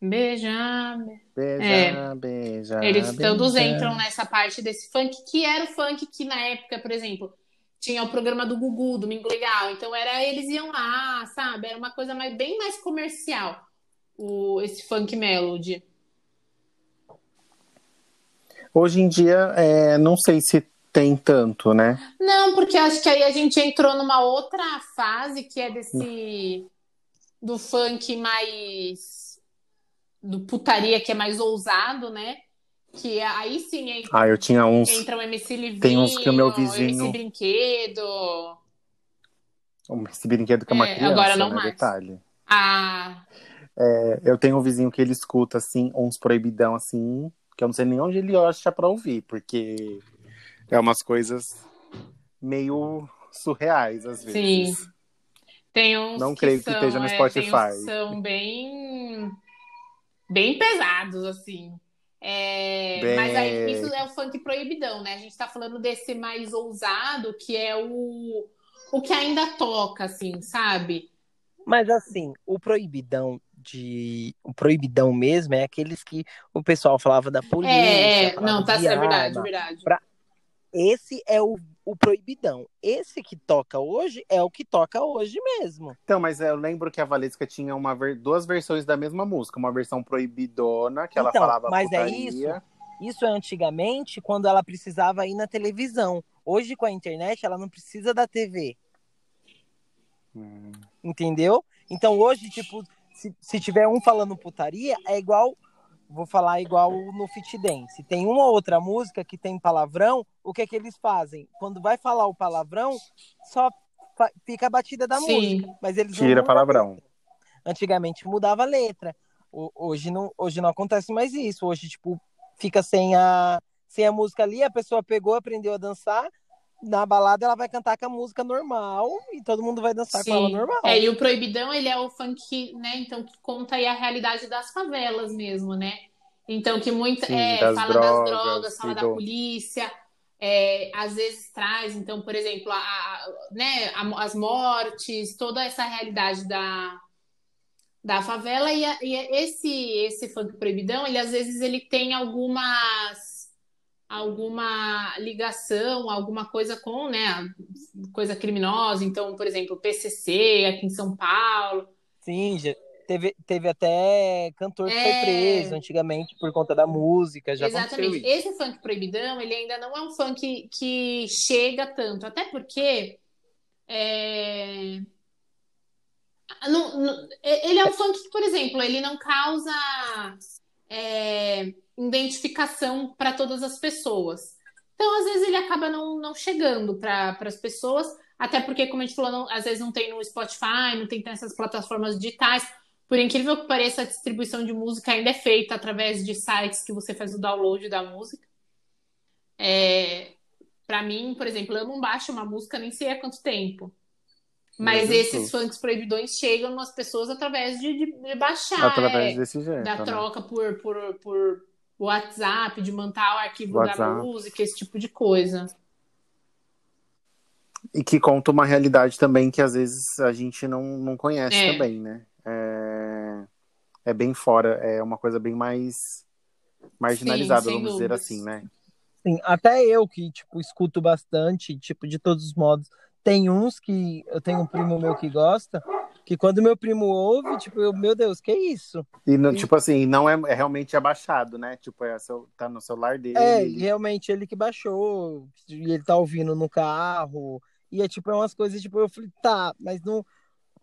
[0.00, 0.98] Beijar.
[1.34, 2.14] Beija, é.
[2.14, 2.84] beija.
[2.84, 3.30] Eles beija.
[3.30, 7.32] todos entram nessa parte desse funk, que era o funk que na época, por exemplo
[7.86, 9.70] tinha o programa do Gugu, Domingo Legal.
[9.70, 11.68] Então era eles iam lá, sabe?
[11.68, 13.64] Era uma coisa mais, bem mais comercial,
[14.18, 15.82] o, esse funk melody.
[18.74, 20.66] Hoje em dia, é, não sei se
[20.96, 21.98] tem tanto, né?
[22.18, 24.64] Não, porque acho que aí a gente entrou numa outra
[24.96, 26.66] fase que é desse
[27.40, 29.38] do funk mais
[30.22, 32.38] do putaria que é mais ousado, né?
[32.94, 34.88] Que aí sim entra, ah, eu tinha uns.
[34.88, 37.04] Entra o MC Livinho, tem uns que o meu vizinho.
[37.04, 38.56] MC Brinquedo.
[39.90, 41.54] O MC Brinquedo que é uma é, criança, agora não né?
[41.56, 41.72] mais.
[41.72, 42.18] Detalhe.
[42.46, 43.22] Ah.
[43.78, 47.74] É, eu tenho um vizinho que ele escuta, assim, uns proibidão, assim, que eu não
[47.74, 50.00] sei nem onde ele acha pra ouvir, porque
[50.70, 51.56] é umas coisas
[52.40, 54.78] meio surreais, às vezes.
[54.78, 54.86] Sim.
[55.72, 57.84] Tem uns não creio que, são, esteja no é, Spotify.
[57.84, 59.30] são bem
[60.28, 61.78] bem pesados assim
[62.20, 63.14] é, Bem...
[63.16, 65.14] Mas aí isso é o funk proibidão, né?
[65.14, 68.48] A gente tá falando desse mais ousado, que é o,
[68.90, 71.10] o que ainda toca, assim, sabe?
[71.64, 74.34] Mas assim, o proibidão de.
[74.42, 77.74] O proibidão mesmo é aqueles que o pessoal falava da polícia.
[77.74, 78.40] É, é.
[78.40, 79.82] não, tá certo, é verdade, verdade.
[79.82, 80.00] Pra...
[80.78, 81.56] Esse é o
[81.86, 82.68] o proibidão.
[82.82, 85.96] Esse que toca hoje é o que toca hoje mesmo.
[86.02, 89.72] Então, mas eu lembro que a Valesca tinha uma duas versões da mesma música, uma
[89.72, 92.12] versão proibidona que ela então, falava mas putaria.
[92.12, 92.62] é isso.
[93.00, 96.24] Isso é antigamente quando ela precisava ir na televisão.
[96.44, 98.76] Hoje com a internet ela não precisa da TV.
[100.34, 100.72] Hum.
[101.04, 101.64] Entendeu?
[101.88, 102.82] Então hoje tipo
[103.14, 105.56] se, se tiver um falando putaria é igual
[106.08, 108.02] vou falar igual no Fit Dance.
[108.04, 111.48] Tem uma outra música que tem palavrão, o que é que eles fazem?
[111.58, 112.96] Quando vai falar o palavrão,
[113.44, 113.70] só
[114.44, 115.32] fica a batida da Sim.
[115.32, 116.98] música, mas eles tira palavrão.
[117.64, 119.14] Antigamente mudava a letra.
[119.52, 121.66] Hoje não, hoje não acontece mais isso.
[121.66, 122.20] Hoje tipo
[122.58, 126.28] fica sem a sem a música ali, a pessoa pegou, aprendeu a dançar,
[126.82, 130.30] na balada ela vai cantar com a música normal e todo mundo vai dançar Sim.
[130.30, 130.80] com ela normal.
[130.84, 134.46] É, e o Proibidão, ele é o funk, né, então que conta aí a realidade
[134.46, 135.94] das favelas mesmo, né?
[136.48, 139.14] Então que muito Sim, é, fala drogas, das drogas, fala da do...
[139.14, 139.90] polícia,
[140.38, 145.82] é, às vezes traz, então, por exemplo, a, a né, a, as mortes, toda essa
[145.84, 147.00] realidade da,
[148.04, 149.68] da favela e, a, e esse
[150.06, 153.35] esse funk proibidão, ele às vezes ele tem algumas
[154.08, 157.48] alguma ligação, alguma coisa com, né,
[158.12, 159.04] coisa criminosa.
[159.04, 161.88] Então, por exemplo, PCC aqui em São Paulo.
[162.20, 162.74] Sim, já
[163.06, 165.02] teve, teve até cantor que é...
[165.02, 167.56] foi preso antigamente por conta da música.
[167.56, 168.26] Já Exatamente.
[168.26, 173.18] Esse funk proibidão, ele ainda não é um funk que chega tanto, até porque
[173.88, 175.00] é...
[176.68, 179.72] Não, não, ele é um funk que, por exemplo, ele não causa
[180.88, 184.56] é, identificação para todas as pessoas.
[184.94, 188.06] Então, às vezes, ele acaba não, não chegando para as pessoas,
[188.38, 191.22] até porque, como a gente falou, não, às vezes não tem no Spotify, não tem
[191.24, 192.66] nessas plataformas digitais.
[193.08, 196.92] Por incrível que pareça, a distribuição de música ainda é feita através de sites que
[196.92, 198.46] você faz o download da música.
[199.58, 200.32] É,
[200.86, 203.92] para mim, por exemplo, eu não baixo uma música nem sei há quanto tempo.
[204.78, 208.84] Mas esses funks proibidões chegam nas pessoas através de, de, de baixar.
[208.84, 209.82] Através é, desse jeito.
[209.82, 210.04] Da né?
[210.04, 211.62] troca por, por, por
[211.98, 213.98] WhatsApp, de mandar o arquivo WhatsApp.
[213.98, 215.66] da música, esse tipo de coisa.
[217.94, 221.72] E que conta uma realidade também que às vezes a gente não, não conhece é.
[221.72, 222.26] também, né?
[222.44, 223.44] É,
[224.06, 226.24] é bem fora, é uma coisa bem mais
[226.98, 228.62] marginalizada, Sim, vamos dizer assim, né?
[229.22, 232.88] Sim, até eu que, tipo, escuto bastante, tipo, de todos os modos.
[233.24, 235.82] Tem uns que eu tenho um primo meu que gosta,
[236.26, 239.06] que quando meu primo ouve, tipo, eu, meu Deus, que isso?
[239.24, 239.54] E, e...
[239.54, 241.76] tipo assim, não é, é, realmente abaixado, né?
[241.76, 243.38] Tipo, é seu, tá no celular dele.
[243.38, 247.62] É, realmente ele que baixou, e ele tá ouvindo no carro.
[247.92, 250.26] E é tipo, é umas coisas, tipo, eu falei, tá, mas não.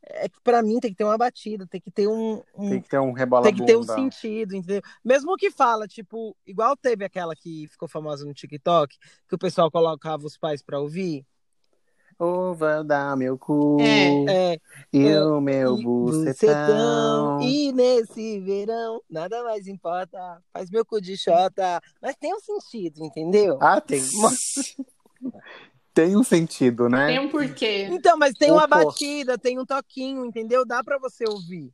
[0.06, 2.42] É que pra mim tem que ter uma batida, tem que ter um.
[2.56, 4.82] um tem que ter um rebola Tem que ter um sentido, entendeu?
[5.04, 9.70] Mesmo que fala, tipo, igual teve aquela que ficou famosa no TikTok, que o pessoal
[9.70, 11.26] colocava os pais pra ouvir.
[12.18, 14.60] Vou dar meu cu É,
[14.92, 17.40] e é, o meu e bucetão.
[17.42, 20.42] E nesse verão, nada mais importa.
[20.52, 21.82] Faz meu cu de xota.
[22.02, 23.58] Mas tem um sentido, entendeu?
[23.62, 24.02] Ah, tem.
[25.94, 27.08] tem um sentido, né?
[27.08, 27.88] Tem um porquê.
[27.92, 28.76] Então, mas tem Ou uma pô.
[28.76, 30.66] batida, tem um toquinho, entendeu?
[30.66, 31.72] Dá pra você ouvir.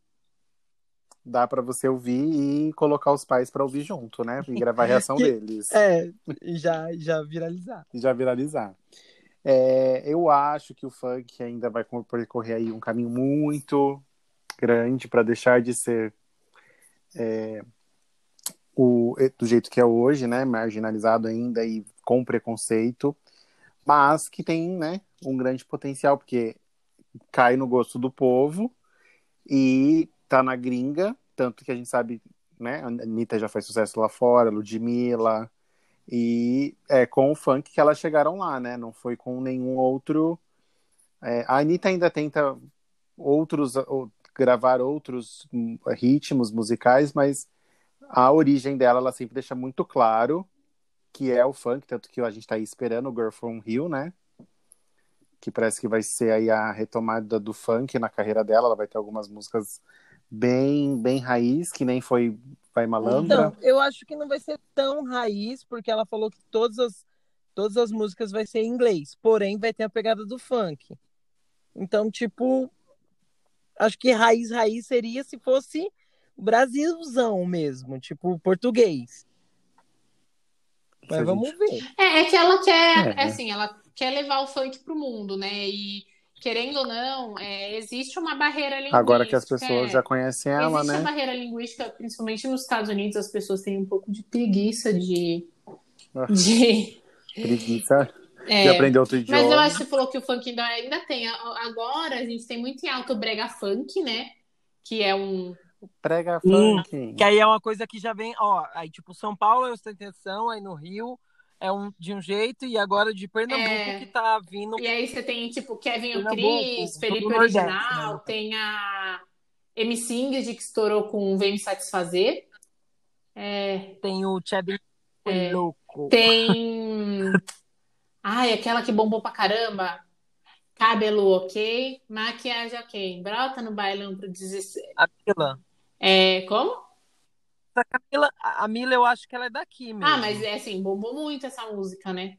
[1.23, 4.41] Dá pra você ouvir e colocar os pais pra ouvir junto, né?
[4.47, 5.71] E gravar a reação deles.
[5.71, 6.09] É,
[6.41, 7.85] e já, já viralizar.
[7.93, 8.75] E já viralizar.
[9.52, 14.00] É, eu acho que o funk ainda vai percorrer aí um caminho muito
[14.56, 16.14] grande para deixar de ser
[17.16, 17.66] é,
[18.76, 20.45] o, do jeito que é hoje, né?
[20.45, 23.18] Marginalizado ainda e com preconceito,
[23.84, 26.56] mas que tem, né, um grande potencial, porque
[27.32, 28.72] cai no gosto do povo
[29.50, 32.22] e tá na gringa, tanto que a gente sabe,
[32.60, 32.84] né?
[32.84, 35.50] A Anitta já faz sucesso lá fora, Ludmilla,
[36.12, 38.76] e é com o funk que elas chegaram lá, né?
[38.76, 40.39] Não foi com nenhum outro.
[41.22, 42.57] É, a Anitta ainda tenta
[43.16, 47.47] outros ou, gravar outros hum, ritmos musicais, mas
[48.10, 50.47] a origem dela ela sempre deixa muito claro
[51.14, 53.88] que é o funk, tanto que a gente tá aí esperando o Girl from Rio,
[53.88, 54.14] né?
[55.39, 58.68] Que parece que vai ser aí a retomada do funk na carreira dela.
[58.68, 59.82] Ela vai ter algumas músicas
[60.30, 62.38] bem, bem raiz, que nem foi
[62.73, 63.47] Vai Malandra.
[63.47, 67.05] Então, eu acho que não vai ser tão raiz, porque ela falou que todas as,
[67.55, 70.95] todas as músicas vai ser em inglês, porém vai ter a pegada do funk.
[71.75, 72.71] Então, tipo,
[73.77, 75.91] acho que raiz, raiz seria se fosse
[76.38, 79.27] Brasilzão mesmo, tipo português.
[81.09, 81.82] Mas vamos ver.
[81.97, 83.21] É, é que ela quer, É.
[83.21, 85.67] é assim, ela quer levar o funk pro mundo, né?
[85.67, 86.05] E
[86.39, 88.97] querendo ou não, é, existe uma barreira linguística.
[88.97, 89.93] Agora que as pessoas é.
[89.93, 91.03] já conhecem ela, Existe a né?
[91.03, 95.47] barreira linguística, principalmente nos Estados Unidos, as pessoas têm um pouco de preguiça de.
[96.31, 97.01] De
[97.35, 98.09] Preguiça
[98.47, 99.53] é, de aprender outro Mas idioma.
[99.53, 101.27] eu acho que você falou que o funk ainda, ainda tem.
[101.27, 104.31] Agora a gente tem muito em alto o brega funk, né?
[104.83, 105.53] Que é um.
[106.01, 107.13] Prega Hum, funk.
[107.15, 110.49] Que aí é uma coisa que já vem, ó, aí tipo São Paulo é ostentação,
[110.49, 111.17] aí no Rio
[111.60, 113.99] é um de um jeito e agora de Pernambuco É.
[113.99, 117.57] que tá vindo E aí você tem, tipo, Kevin o Pernambuco, Cris, do Felipe Nordeste,
[117.60, 118.22] Original, né?
[118.26, 119.22] tem a
[119.76, 122.47] MC Ingrid que estourou com Vem Me Satisfazer.
[123.36, 124.68] É, tem o Chad
[125.26, 125.51] É.
[125.53, 126.10] louco.
[126.10, 126.47] tem.
[128.24, 129.99] Ai, aquela que bombou pra caramba.
[130.76, 133.22] Cabelo ok, maquiagem ok.
[133.22, 134.86] Brota no bailão pro 16.
[134.97, 135.60] A Mila.
[135.99, 136.88] É, como?
[137.76, 140.05] A Camila, a Mila eu acho que ela é daqui mesmo.
[140.05, 142.38] Ah, mas é assim, bombou muito essa música, né?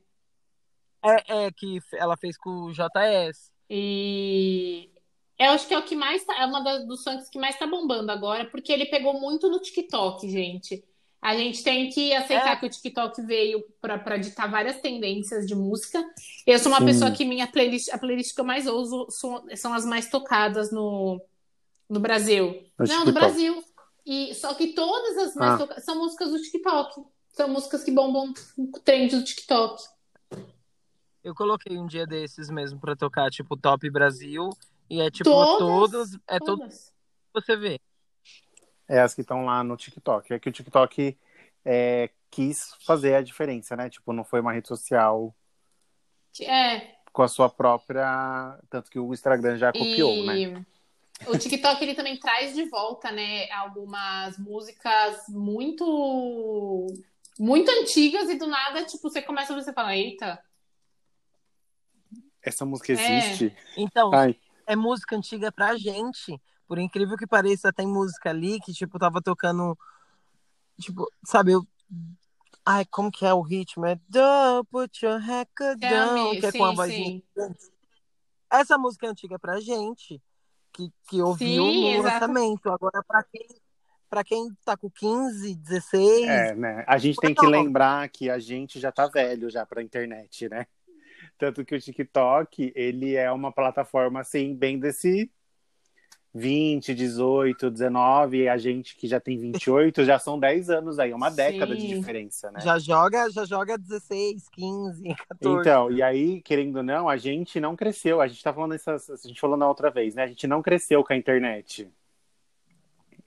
[1.03, 3.51] É, é que ela fez com o JS.
[3.71, 4.91] E
[5.39, 7.59] eu acho que é o que mais tá, é uma das, dos songs que mais
[7.59, 10.85] tá bombando agora, porque ele pegou muito no TikTok, gente.
[11.23, 12.57] A gente tem que aceitar É.
[12.57, 16.03] que o TikTok veio pra pra ditar várias tendências de música.
[16.47, 16.87] Eu sou uma Sim.
[16.87, 20.73] pessoa que minha playlist, a playlist que eu mais ouço são, são as mais tocadas
[20.73, 21.21] no,
[21.89, 22.65] no Brasil.
[22.79, 23.13] No Não, no.
[23.13, 23.63] Brasil.
[24.07, 25.59] E só que todas as mais Ah.
[25.59, 27.03] tocadas são músicas do TikTok.
[27.29, 29.83] São músicas que bombam no trend do TikTok.
[31.23, 34.49] Eu coloquei um dia desses mesmo pra tocar, tipo, Top Brasil.
[34.89, 35.59] E é tipo, Todas?
[35.59, 36.19] todos.
[36.27, 36.93] É Todas.
[37.33, 37.81] você vê.
[38.89, 40.33] É as que estão lá no TikTok.
[40.33, 41.17] É que o TikTok
[41.65, 43.89] é, quis fazer a diferença, né?
[43.89, 45.33] Tipo, não foi uma rede social
[46.41, 48.59] É, com a sua própria.
[48.69, 50.67] Tanto que o Instagram já copiou, e né?
[51.27, 56.87] O TikTok ele também traz de volta, né, algumas músicas muito
[57.39, 60.39] muito antigas e do nada, tipo, você começa a você fala, eita,
[62.43, 62.95] Essa música É.
[62.95, 63.57] existe.
[63.77, 66.41] Então, Ai, é música antiga pra gente.
[66.67, 69.77] Por incrível que pareça, tem música ali que, tipo, tava tocando.
[70.81, 71.67] Tipo, sabe, eu.
[72.65, 73.87] Ai, como que é o ritmo?
[73.87, 75.19] É Don't put your
[75.79, 77.23] down, me, que é com a sim, vozinha.
[77.37, 77.55] sim.
[78.51, 80.21] Essa música é antiga pra gente,
[80.73, 82.27] que, que ouviu Sim, no exato.
[82.27, 82.71] lançamento.
[82.71, 83.47] Agora, pra quem,
[84.09, 86.85] pra quem tá com 15, 16, é, né?
[86.87, 90.67] A gente tem que lembrar que a gente já tá velho já pra internet, né?
[91.39, 95.31] Tanto que o TikTok, ele é uma plataforma, assim, bem desse
[96.33, 101.13] 20, 18, 19, e a gente que já tem 28, já são 10 anos aí,
[101.13, 101.99] uma década de Sim.
[101.99, 102.61] diferença, né?
[102.61, 105.61] já joga, já joga 16, 15, 14.
[105.61, 108.21] Então, e aí, querendo ou não, a gente não cresceu.
[108.21, 110.23] A gente tá falando essas, a gente falou na outra vez, né?
[110.23, 111.89] A gente não cresceu com a internet.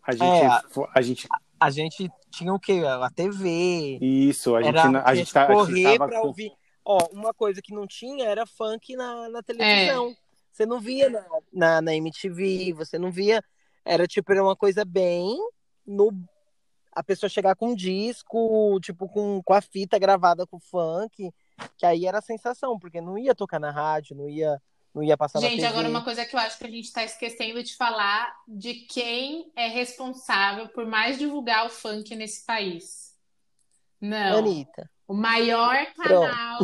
[0.06, 0.62] A gente, É.
[0.70, 1.28] fo- a gente,
[1.60, 2.82] A gente tinha o quê?
[2.86, 3.97] A TV.
[4.01, 6.51] isso, a gente, era não- a gente, tá, a gente correr tava pra com- ouvir.
[6.86, 10.14] Ó, uma coisa que não tinha era funk na, na televisão.
[10.54, 13.43] Você não via na, na, na MTV, você não via.
[13.84, 15.36] Era tipo, era uma coisa bem
[15.86, 16.14] no.
[16.91, 21.34] A pessoa chegar com um disco, tipo, com, com a fita gravada com funk.
[21.76, 24.62] que aí era a sensação, porque não ia tocar na rádio, não ia,
[24.93, 25.68] não ia passar Gente, na TV.
[25.70, 29.51] agora uma coisa que eu acho que a gente está esquecendo de falar de quem
[29.56, 33.18] é responsável por mais divulgar o funk nesse país.
[33.99, 34.38] Não.
[34.38, 34.88] Anitta.
[35.08, 36.60] O maior canal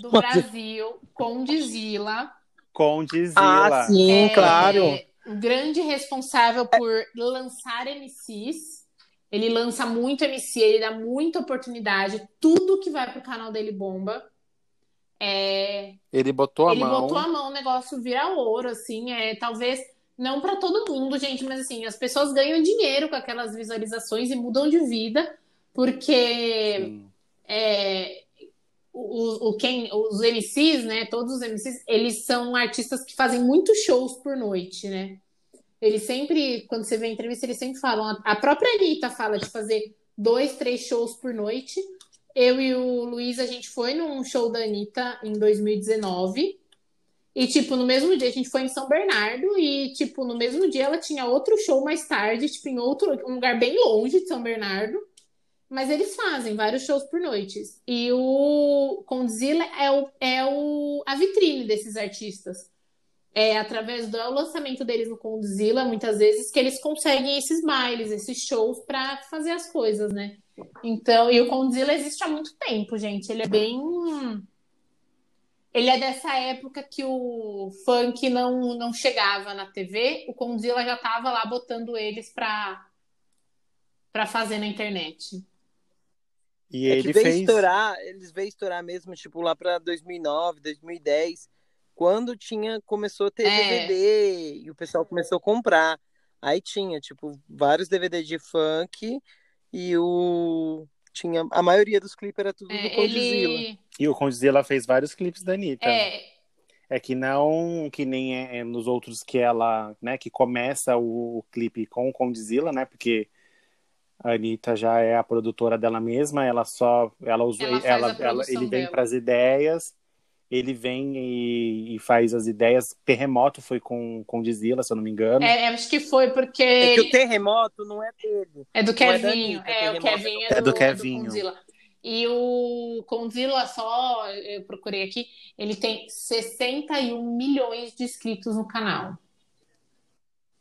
[0.00, 2.32] do Brasil, Condizila.
[2.78, 3.80] Condizila.
[3.80, 5.00] Ah, sim, é claro.
[5.26, 8.86] O grande responsável por lançar MCs.
[9.32, 12.26] Ele lança muito MC, ele dá muita oportunidade.
[12.40, 14.24] Tudo que vai pro canal dele bomba.
[15.20, 17.00] É, Ele botou a ele mão.
[17.00, 19.80] botou a mão, o negócio vira ouro, assim, é talvez
[20.16, 24.36] não para todo mundo, gente, mas assim, as pessoas ganham dinheiro com aquelas visualizações e
[24.36, 25.36] mudam de vida,
[25.74, 27.10] porque Sim.
[27.48, 28.22] é,
[29.00, 33.78] o, o, quem, os MCs, né, todos os MCs, eles são artistas que fazem muitos
[33.78, 35.18] shows por noite, né?
[35.80, 39.46] Eles sempre, quando você vê a entrevista, eles sempre falam, a própria Anitta fala de
[39.46, 41.80] fazer dois, três shows por noite,
[42.34, 46.58] eu e o Luiz, a gente foi num show da Anitta em 2019.
[47.34, 49.58] E, tipo, no mesmo dia a gente foi em São Bernardo.
[49.58, 53.34] E, tipo, no mesmo dia ela tinha outro show mais tarde, tipo, em outro um
[53.34, 54.98] lugar bem longe de São Bernardo.
[55.68, 57.82] Mas eles fazem vários shows por noites.
[57.86, 62.70] E o Condzilla é, o, é o, a vitrine desses artistas.
[63.34, 68.10] É através do é lançamento deles no Condzilla, muitas vezes, que eles conseguem esses bailes,
[68.10, 70.38] esses shows para fazer as coisas, né?
[70.82, 73.30] Então, e o Condzilla existe há muito tempo, gente.
[73.30, 73.78] Ele é bem.
[75.72, 80.24] Ele é dessa época que o funk não, não chegava na TV.
[80.28, 82.88] O Condzilla já tava lá botando eles pra,
[84.10, 85.44] pra fazer na internet.
[86.70, 87.40] E É ele que veio fez.
[87.40, 91.48] estourar, eles veio estourar mesmo, tipo, lá pra 2009, 2010,
[91.94, 93.86] quando tinha, começou a ter É.
[93.86, 95.98] DVD e o pessoal começou a comprar.
[96.40, 99.18] Aí tinha, tipo, vários DVD de funk
[99.72, 100.86] e o...
[101.12, 103.54] Tinha, a maioria dos clipes era tudo do É, Condzilla.
[103.54, 103.78] ele.
[103.98, 105.88] E o Condizila fez vários clipes da Anitta.
[105.88, 106.22] É,
[106.90, 111.44] É que não que nem é, é nos outros que ela, né, que começa o,
[111.50, 112.84] clipe com o Condizila, né?
[112.84, 113.28] Porque
[114.22, 118.44] a Anitta já é a produtora dela mesma, ela só ela usa Ela ela, ela-
[118.48, 119.94] ele vem para as ideias,
[120.50, 122.96] ele vem e, e faz as ideias.
[123.04, 125.44] Terremoto foi com Condizila, se eu não me engano.
[125.44, 126.62] é, acho que foi porque.
[126.62, 128.66] É que o terremoto não é dele.
[128.72, 129.60] É do Não é da Kevinho.
[129.60, 131.24] Anitta, É, o Kevinho é é do do, Kevinho.
[131.24, 131.54] Condzilla.
[132.02, 135.26] E o Condzilla só, eu procurei aqui,
[135.58, 139.18] ele tem 61 milhões de inscritos no canal.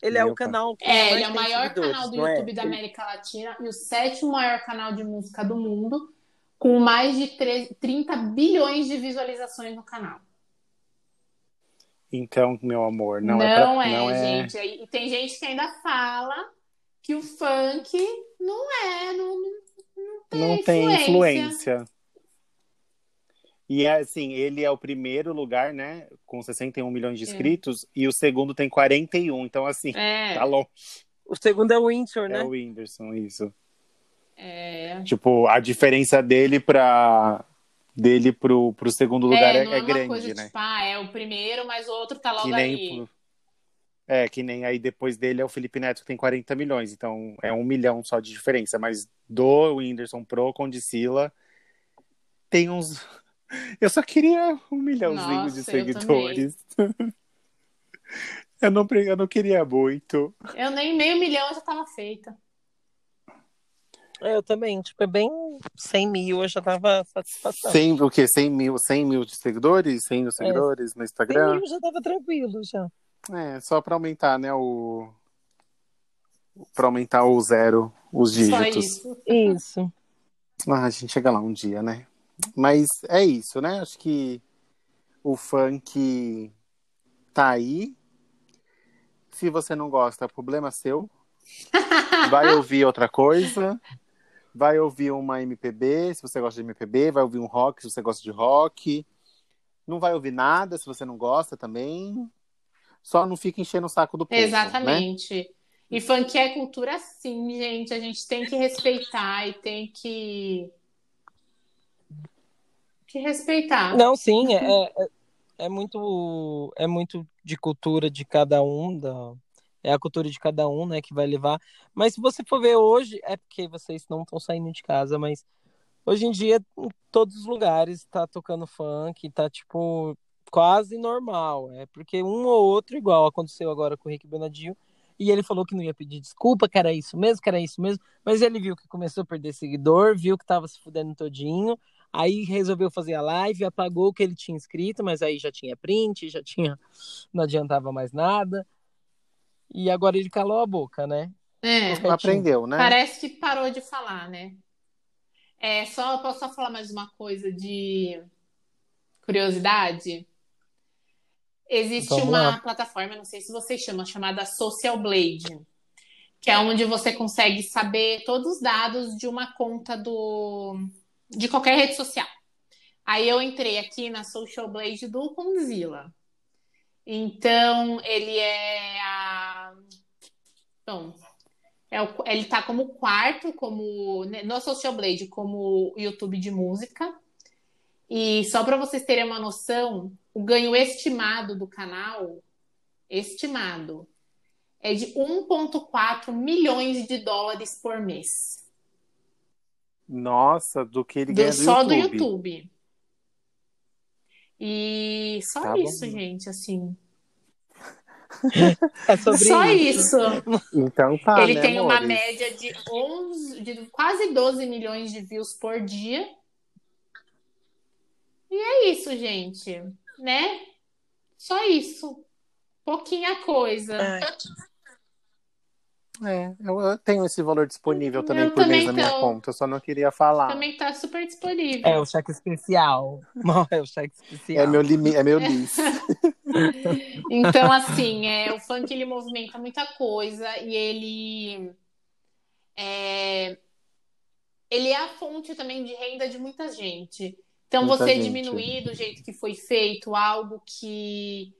[0.02, 2.32] Ele é Meu o canal É, ele é o maior canal do não é?
[2.34, 6.14] YouTube da América Latina e o sétimo maior canal de música do mundo,
[6.60, 10.20] com mais de 3 30 bilhões de visualizações no canal.
[12.12, 14.58] Então, meu amor, não, Não, é, pra- é, não é gente.
[14.58, 16.52] Aí- E tem gente que ainda fala
[17.02, 17.98] que o funk
[18.39, 19.52] não é, não, não,
[19.98, 21.84] não tem, não tem influência.
[23.70, 28.07] E é assim, ele é o primeiro lugar, né, com 61 milhões de inscritos, e
[28.07, 30.68] o segundo tem 41, então assim, É, tá longe.
[31.26, 32.39] O segundo é o Windsor, né?
[32.39, 33.53] É o Whindersson, isso.
[34.38, 35.01] é.
[35.03, 37.43] Tipo, a diferença dele pra
[37.93, 40.45] dele pro, pro segundo lugar é, não é uma grande, coisa né?
[40.45, 42.89] tipo, ah, é o primeiro, mas o outro tá logo Que ali.
[42.95, 43.09] pro-
[44.07, 47.36] É, que nem aí depois dele é o Felipe Neto que tem 40 milhões, então
[47.43, 51.34] é um milhão só de diferença, mas do Whindersson pro Condicila
[52.49, 53.05] tem uns.
[53.80, 56.56] Eu só queria um milhãozinho Nossa, de eu seguidores.
[58.60, 60.34] Eu não, pre- eu não queria muito.
[60.56, 62.36] Eu nem meio milhão já tava feita.
[64.20, 64.82] É, eu também.
[64.82, 65.30] Tipo, é bem
[65.76, 67.72] 100 mil, eu já tava satisfação.
[67.72, 68.28] 100, o quê?
[68.28, 70.06] 100 mil, 100 mil de seguidores?
[70.06, 71.56] 100 mil seguidores no 100 Instagram?
[71.58, 72.88] mil já tava tranquilo, já.
[73.32, 75.08] É, só pra aumentar, né, o...
[76.74, 78.86] Pra aumentar o zero, os Só dígitos.
[78.86, 79.18] isso.
[79.28, 79.93] Isso.
[80.68, 82.08] Ah, a gente chega lá um dia, né?
[82.55, 83.79] Mas é isso, né?
[83.79, 84.41] Acho que
[85.23, 86.51] o funk
[87.33, 87.95] tá aí.
[89.31, 91.09] Se você não gosta, problema seu.
[92.31, 93.79] Vai ouvir outra coisa.
[94.53, 97.11] Vai ouvir uma MPB, se você gosta de MPB.
[97.11, 99.05] Vai ouvir um rock, se você gosta de rock.
[99.85, 102.29] Não vai ouvir nada, se você não gosta também.
[103.03, 104.47] Só não fica enchendo o saco do povo, né?
[104.47, 105.49] Exatamente.
[105.89, 107.93] E funk é cultura sim, gente.
[107.93, 110.69] A gente tem que respeitar e tem que.
[113.08, 113.95] Que respeitar.
[113.95, 115.08] Não, sim, é, é,
[115.60, 119.34] é muito é muito de cultura de cada um, da,
[119.84, 121.60] é a cultura de cada um, né, que vai levar.
[121.95, 125.45] Mas se você for ver hoje, é porque vocês não estão saindo de casa, mas
[126.05, 130.18] hoje em dia em todos os lugares tá tocando funk, tá tipo
[130.51, 134.76] quase normal, é porque um ou outro igual aconteceu agora com o Rick Benadinho,
[135.20, 137.82] e ele falou que não ia pedir desculpa, que era isso mesmo, que era isso
[137.82, 141.78] mesmo, mas ele viu que começou a perder seguidor, viu que tava se fudendo todinho,
[142.18, 145.78] Aí resolveu fazer a live, apagou o que ele tinha escrito, mas aí já tinha
[145.78, 146.80] print, já tinha.
[147.32, 148.65] Não adiantava mais nada.
[149.72, 151.32] E agora ele calou a boca, né?
[151.61, 151.93] É.
[152.09, 152.76] Aprendeu, né?
[152.76, 154.55] parece que parou de falar, né?
[155.59, 158.20] É, só, posso só falar mais uma coisa de
[159.22, 160.28] curiosidade?
[161.70, 162.59] Existe Vamos uma lá.
[162.59, 165.59] plataforma, não sei se vocês chamam, chamada Social Blade,
[166.41, 170.89] que é onde você consegue saber todos os dados de uma conta do
[171.30, 172.28] de qualquer rede social.
[173.05, 176.13] Aí eu entrei aqui na Social Blade do Conzilla.
[177.05, 179.73] Então, ele é a
[180.86, 181.13] Bom,
[181.91, 187.13] é o- ele tá como quarto, como né, no Social Blade, como YouTube de música.
[188.09, 192.41] E só para vocês terem uma noção, o ganho estimado do canal,
[193.09, 194.07] estimado,
[194.80, 198.65] é de 1,4 milhões de dólares por mês.
[200.08, 202.18] Nossa, do que ele Do- ganha do só do YouTube.
[202.49, 202.72] YouTube.
[204.60, 205.84] E só Tá bom.
[205.84, 206.95] isso, gente, assim.
[209.08, 210.18] É sobre só isso.
[210.18, 210.62] isso.
[210.74, 212.08] Então tá, Ele né, tem uma amores?
[212.08, 216.28] média de 11, de quase 12 milhões de views por dia.
[218.49, 219.84] E é isso, gente,
[220.20, 220.62] né?
[221.38, 222.24] Só isso.
[222.86, 223.95] Pouquinha coisa.
[223.95, 224.38] É,
[226.63, 229.20] eu, eu tenho esse valor disponível também Eu por mês também na minha tô.
[229.22, 230.47] conta, eu só não queria falar.
[230.47, 231.82] Também tá super disponível.
[231.86, 233.22] É o cheque especial.
[233.36, 234.63] Não, é o cheque especial.
[234.63, 235.78] É meu limite, é meu lis.
[237.30, 241.72] Então, assim, é, o funk ele movimenta muita coisa e ele
[242.76, 243.57] é,
[244.72, 247.38] ele é a fonte também de renda de muita gente.
[247.68, 248.24] Então, Muita você gente.
[248.24, 251.53] diminuir do jeito que foi feito algo que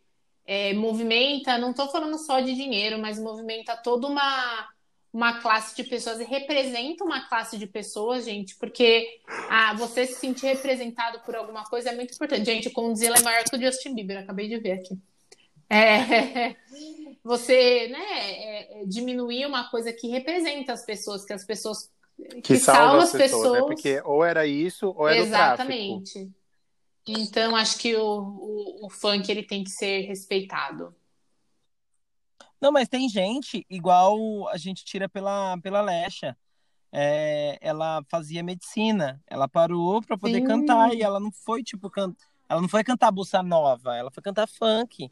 [0.48, 4.70] é, movimenta, não estou falando só de dinheiro, mas movimenta toda uma,
[5.12, 9.20] uma classe de pessoas e representa uma classe de pessoas, gente, porque
[9.50, 12.46] ah, você se sentir representado por alguma coisa é muito importante.
[12.46, 14.98] Gente, o Condzilla é maior que o Justin Bieber, acabei de ver aqui.
[15.70, 16.56] É,
[17.22, 21.92] você né, é, é, diminuir uma coisa que representa as pessoas, que as pessoas
[22.42, 23.60] Que, salva as pessoas, né?
[23.68, 25.74] Porque ou era isso, ou era o tráfico.
[25.74, 26.32] Exatamente.
[27.08, 30.94] Então, acho que o, o, o funk ele tem que ser respeitado.
[32.60, 36.36] Não, mas tem gente, igual a gente tira pela, pela Lecha.
[36.92, 39.22] É, ela fazia medicina.
[39.28, 40.46] Ela parou pra poder Sim.
[40.46, 42.16] cantar e ela não foi, tipo, can...
[42.50, 45.12] ela não foi cantar bossa nova, ela foi cantar funk.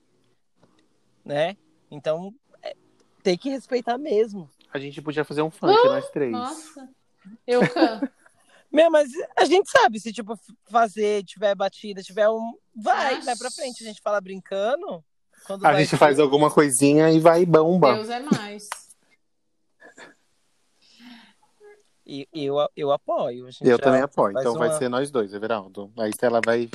[1.24, 1.56] Né?
[1.91, 2.76] Então, é,
[3.24, 4.50] tem que respeitar mesmo.
[4.74, 6.32] A gente podia fazer um funk, nós três.
[6.32, 6.89] Nossa,
[7.46, 8.12] eu canto.
[8.76, 10.38] Meu, mas a gente sabe, se tipo
[10.70, 12.54] fazer, tiver batida, tiver um.
[12.76, 13.84] Vai, Ah, vai pra frente.
[13.84, 15.04] A gente fala brincando.
[15.48, 17.94] Quando A vai gente faz alguma coisinha e vai bomba.
[17.96, 18.68] Deus é mais.
[22.08, 23.48] E eu, eu apoio.
[23.48, 24.38] a gente Eu já também apoio.
[24.38, 25.92] Então vai uma- ser nós dois, Everaldo.
[25.98, 26.70] Aí ela vai.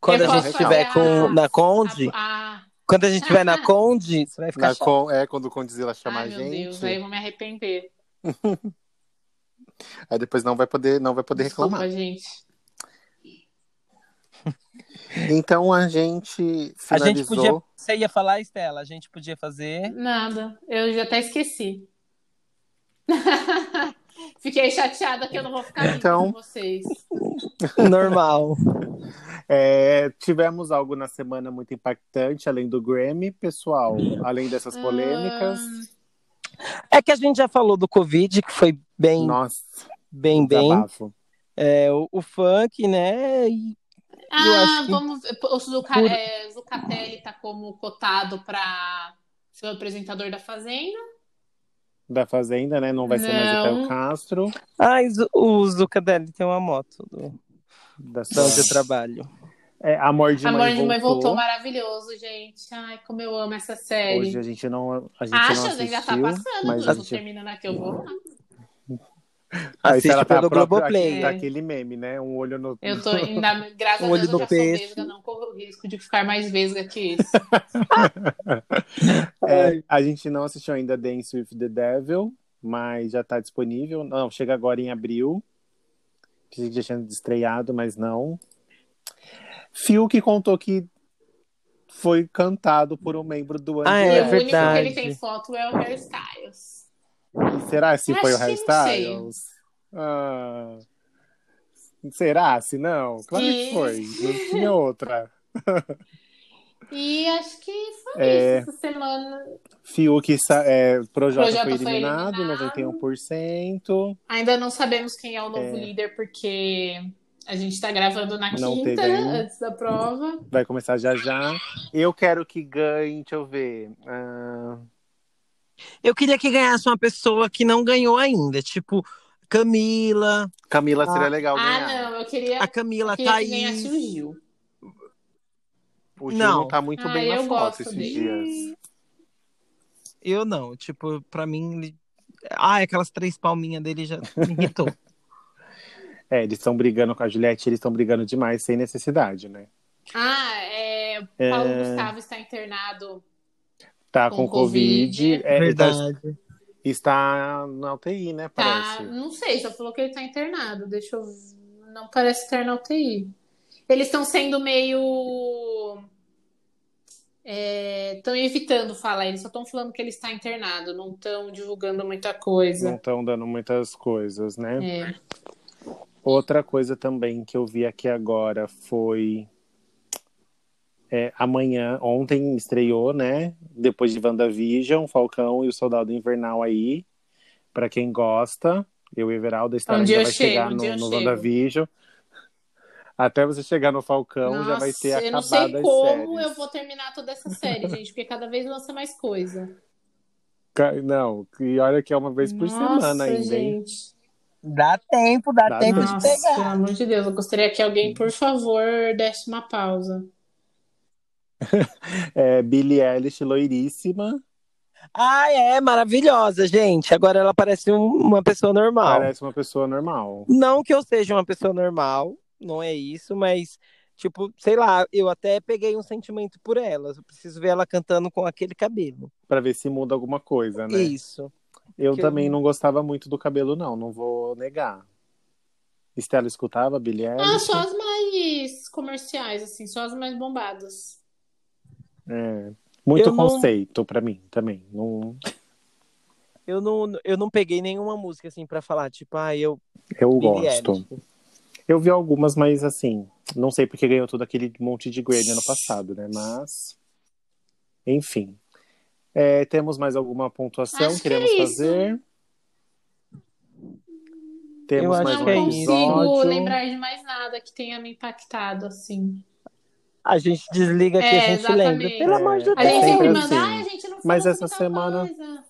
[0.00, 3.58] Quando Eu a gente estiver com, a- na Conde, Ah, quando a gente estiver na
[3.60, 5.10] Conde, você vai ficar Na con...
[5.10, 6.62] É quando o Condzilla chamar ai, a meu gente.
[6.62, 7.90] Deus, aí eu vou me arrepender.
[10.10, 11.90] Aí depois não vai poder, não vai poder Desculpa, reclamar.
[11.90, 12.26] gente.
[15.30, 16.42] Então a gente
[16.90, 17.36] A gente finalizou.
[17.36, 17.62] podia.
[17.76, 18.80] Você ia falar, Estela?
[18.80, 19.90] A gente podia fazer.
[19.90, 21.88] Nada, eu já até esqueci.
[24.40, 26.84] Fiquei chateada que eu não vou ficar Então- com vocês.
[27.90, 28.56] Normal.
[29.48, 33.96] É, tivemos algo na semana muito impactante, além do Grammy, pessoal.
[34.24, 35.58] Além dessas polêmicas.
[36.90, 39.62] É que a gente já falou do Covid, que foi bem, Nossa,
[40.10, 40.68] bem, bem.
[40.68, 41.12] desabafo.
[41.56, 43.48] É, o, o funk, né?
[43.48, 43.76] E
[44.30, 45.38] Ah, que- vamos ver.
[45.42, 49.14] O Zuca, Por- é, Zucatelli tá como cotado para
[49.52, 50.98] ser o apresentador da Fazenda.
[52.08, 52.92] Da Fazenda, né?
[52.92, 53.62] Não vai ser mais o Não.
[53.64, 54.52] Caio Castro.
[54.78, 57.38] Ah, e o Zuca dele tem uma moto do,
[57.98, 59.28] Da onde eu trabalho.
[59.80, 61.34] É, Amor de Amor Mãe de Mãe voltou voltou.
[61.36, 62.62] maravilhoso, gente.
[62.72, 64.20] Ai, como eu amo essa série.
[64.20, 67.10] Hoje a gente não, a gente Acha, não assistiu, ainda tá passando, mas eu gente...
[67.10, 68.04] terminando aqui, eu vou lá.
[69.82, 71.20] Aí Assiste ela tá Globoplay.
[71.22, 72.20] tá aquele meme, né?
[72.20, 72.78] Um olho no...
[72.82, 74.86] Eu tô ainda, graças Um a Deus, eu já peixe.
[74.88, 77.22] sou vesga, não corro o risco de ficar mais vesga que isso.
[79.46, 84.04] É, a gente não assistiu ainda Dance with the Devil, mas já tá disponível.
[84.04, 85.42] Não, chega agora em abril.
[86.50, 88.38] Pensei que já tinha estreado, mas não.
[89.84, 90.84] Fiuk contou que
[91.88, 94.78] foi cantado por um membro do Ah, e é o único que verdade.
[94.80, 96.86] ele tem foto é o Harry Styles.
[97.70, 98.54] Será se foi o Harry.
[98.54, 99.46] Styles?
[99.92, 100.78] Ah,
[102.10, 103.18] será se não?
[103.26, 104.00] Claro que Que- foi.
[104.00, 105.30] Não tinha outra.
[106.90, 107.72] E acho que
[108.02, 108.60] foi É.
[108.60, 109.44] isso essa semana.
[109.82, 110.32] Fiuk,
[110.64, 112.58] é, Projota, Projota foi foi eliminado, eliminado.
[112.58, 114.16] 91%.
[114.28, 115.80] Ainda não sabemos quem é o novo É.
[115.84, 117.02] líder, porque
[117.48, 120.38] A gente tá gravando na Não quinta, antes da prova.
[120.50, 121.56] Vai começar já já.
[121.94, 123.90] Eu quero que ganhe, deixa eu ver.
[124.06, 124.76] ah,
[126.04, 129.02] Eu queria que ganhasse uma pessoa que não ganhou ainda, tipo
[129.48, 130.50] Camila.
[130.68, 131.30] Camila seria Ah.
[131.30, 132.10] legal Ah, ganhar.
[132.10, 134.36] não, eu queria, A Camila eu queria que ganhasse o Gil.
[136.20, 136.60] O Gil Não.
[136.62, 138.10] não tá muito Ah, bem na eu foto gosto esses dele.
[138.10, 138.76] dias.
[140.20, 141.78] Eu não, tipo, pra mim.
[141.78, 141.96] ele-
[142.58, 144.86] Ai, aquelas três palminhas dele já me irritou.
[146.30, 149.66] É, eles estão brigando com a Juliette, eles estão brigando demais, sem necessidade, né?
[150.14, 151.50] Ah, é, É.
[151.50, 153.22] Paulo Gustavo está internado.
[154.10, 155.06] Tá Com com, Covid.
[155.06, 155.34] Covid.
[155.34, 156.38] é, tá- Verdade.
[156.84, 158.48] está na UTI, né?
[158.48, 158.62] Tá,
[158.96, 159.02] Parece.
[159.04, 160.86] não sei, só falou que ele tá internado.
[160.86, 161.24] Deixa eu.
[161.92, 163.28] Não parece estar na UTI.
[163.88, 165.98] Eles estão sendo meio.
[168.14, 172.32] Estão evitando falar, eles só estão falando que ele está internado, não estão divulgando muita
[172.34, 172.94] Não coisa.
[172.94, 174.78] estão dando muitas coisas, né?
[175.00, 175.14] É.
[176.30, 179.48] Outra coisa também que eu vi aqui agora foi.
[181.10, 183.54] é, amanhã, ontem estreou, né?
[183.70, 187.06] Depois de WandaVision, Falcão e o Soldado Invernal aí.
[187.72, 190.96] Pra quem gosta, eu e Everaldo, a história Um eu vai chego, chegar um no,
[190.96, 191.16] no.
[191.16, 191.86] WandaVision.
[193.16, 196.46] Até você chegar no Falcão, já vai ter Nossa, eu não acabado sei como séries.
[196.46, 199.74] eu vou terminar toda essa série, gente, porque cada vez lança mais coisa.
[201.02, 203.82] Não, e olha que é uma vez por semana Nossa, ainda, hein?
[204.62, 206.06] Dá tempo, dá, Dá tempo tempo.
[206.06, 206.72] de Nossa, pelo pegar.
[206.72, 208.82] amor de Deus, eu gostaria que alguém, por favor,
[209.16, 210.24] desse uma pausa.
[212.34, 214.40] É, Billie Eilish, loiríssima.
[215.14, 217.14] Ah, é maravilhosa, gente.
[217.14, 219.20] Agora ela parece um- uma pessoa normal.
[219.20, 220.44] Parece uma pessoa normal.
[220.48, 223.78] Não que eu seja uma pessoa normal, não é isso, mas,
[224.16, 227.10] tipo, sei lá, eu até peguei um sentimento por ela.
[227.16, 229.30] Eu preciso ver ela cantando com aquele cabelo.
[229.46, 230.98] Pra ver se muda alguma coisa, né?
[230.98, 231.50] Isso.
[231.96, 233.96] Eu Que também eu- não gostava muito do cabelo, não.
[233.96, 235.06] Não vou negar.
[236.16, 241.20] Estela escutava Billie Ah, só as mais comerciais, assim, só as mais bombadas.
[242.28, 242.72] É.
[243.06, 244.82] Muito Eu não- conceito pra mim também.
[244.92, 245.36] Não...
[246.66, 249.80] Eu não, eu não peguei nenhuma música assim pra falar, tipo, ah, eu
[250.20, 250.92] Eu Billie gosto.
[250.92, 251.06] Eilish.
[251.86, 253.26] Eu vi algumas, mas assim,
[253.56, 256.28] não sei porque ganhou todo aquele monte de Grammy ano passado, né?
[256.34, 256.98] Mas,
[258.06, 258.54] enfim.
[259.40, 262.20] É, temos mais alguma pontuação que que queremos é fazer?
[264.88, 265.86] Temos Eu mais não que é um isso.
[265.86, 266.48] consigo episódio.
[266.50, 269.42] lembrar de mais nada que tenha me impactado, assim.
[270.24, 271.84] A gente desliga aqui, É, a gente lembra.
[271.84, 272.18] exatamente.
[272.18, 272.92] Pelo amor de É, A Deus.
[272.92, 273.56] gente sempre sempre assim.
[273.56, 275.64] a gente não Mas essa semana- coisa."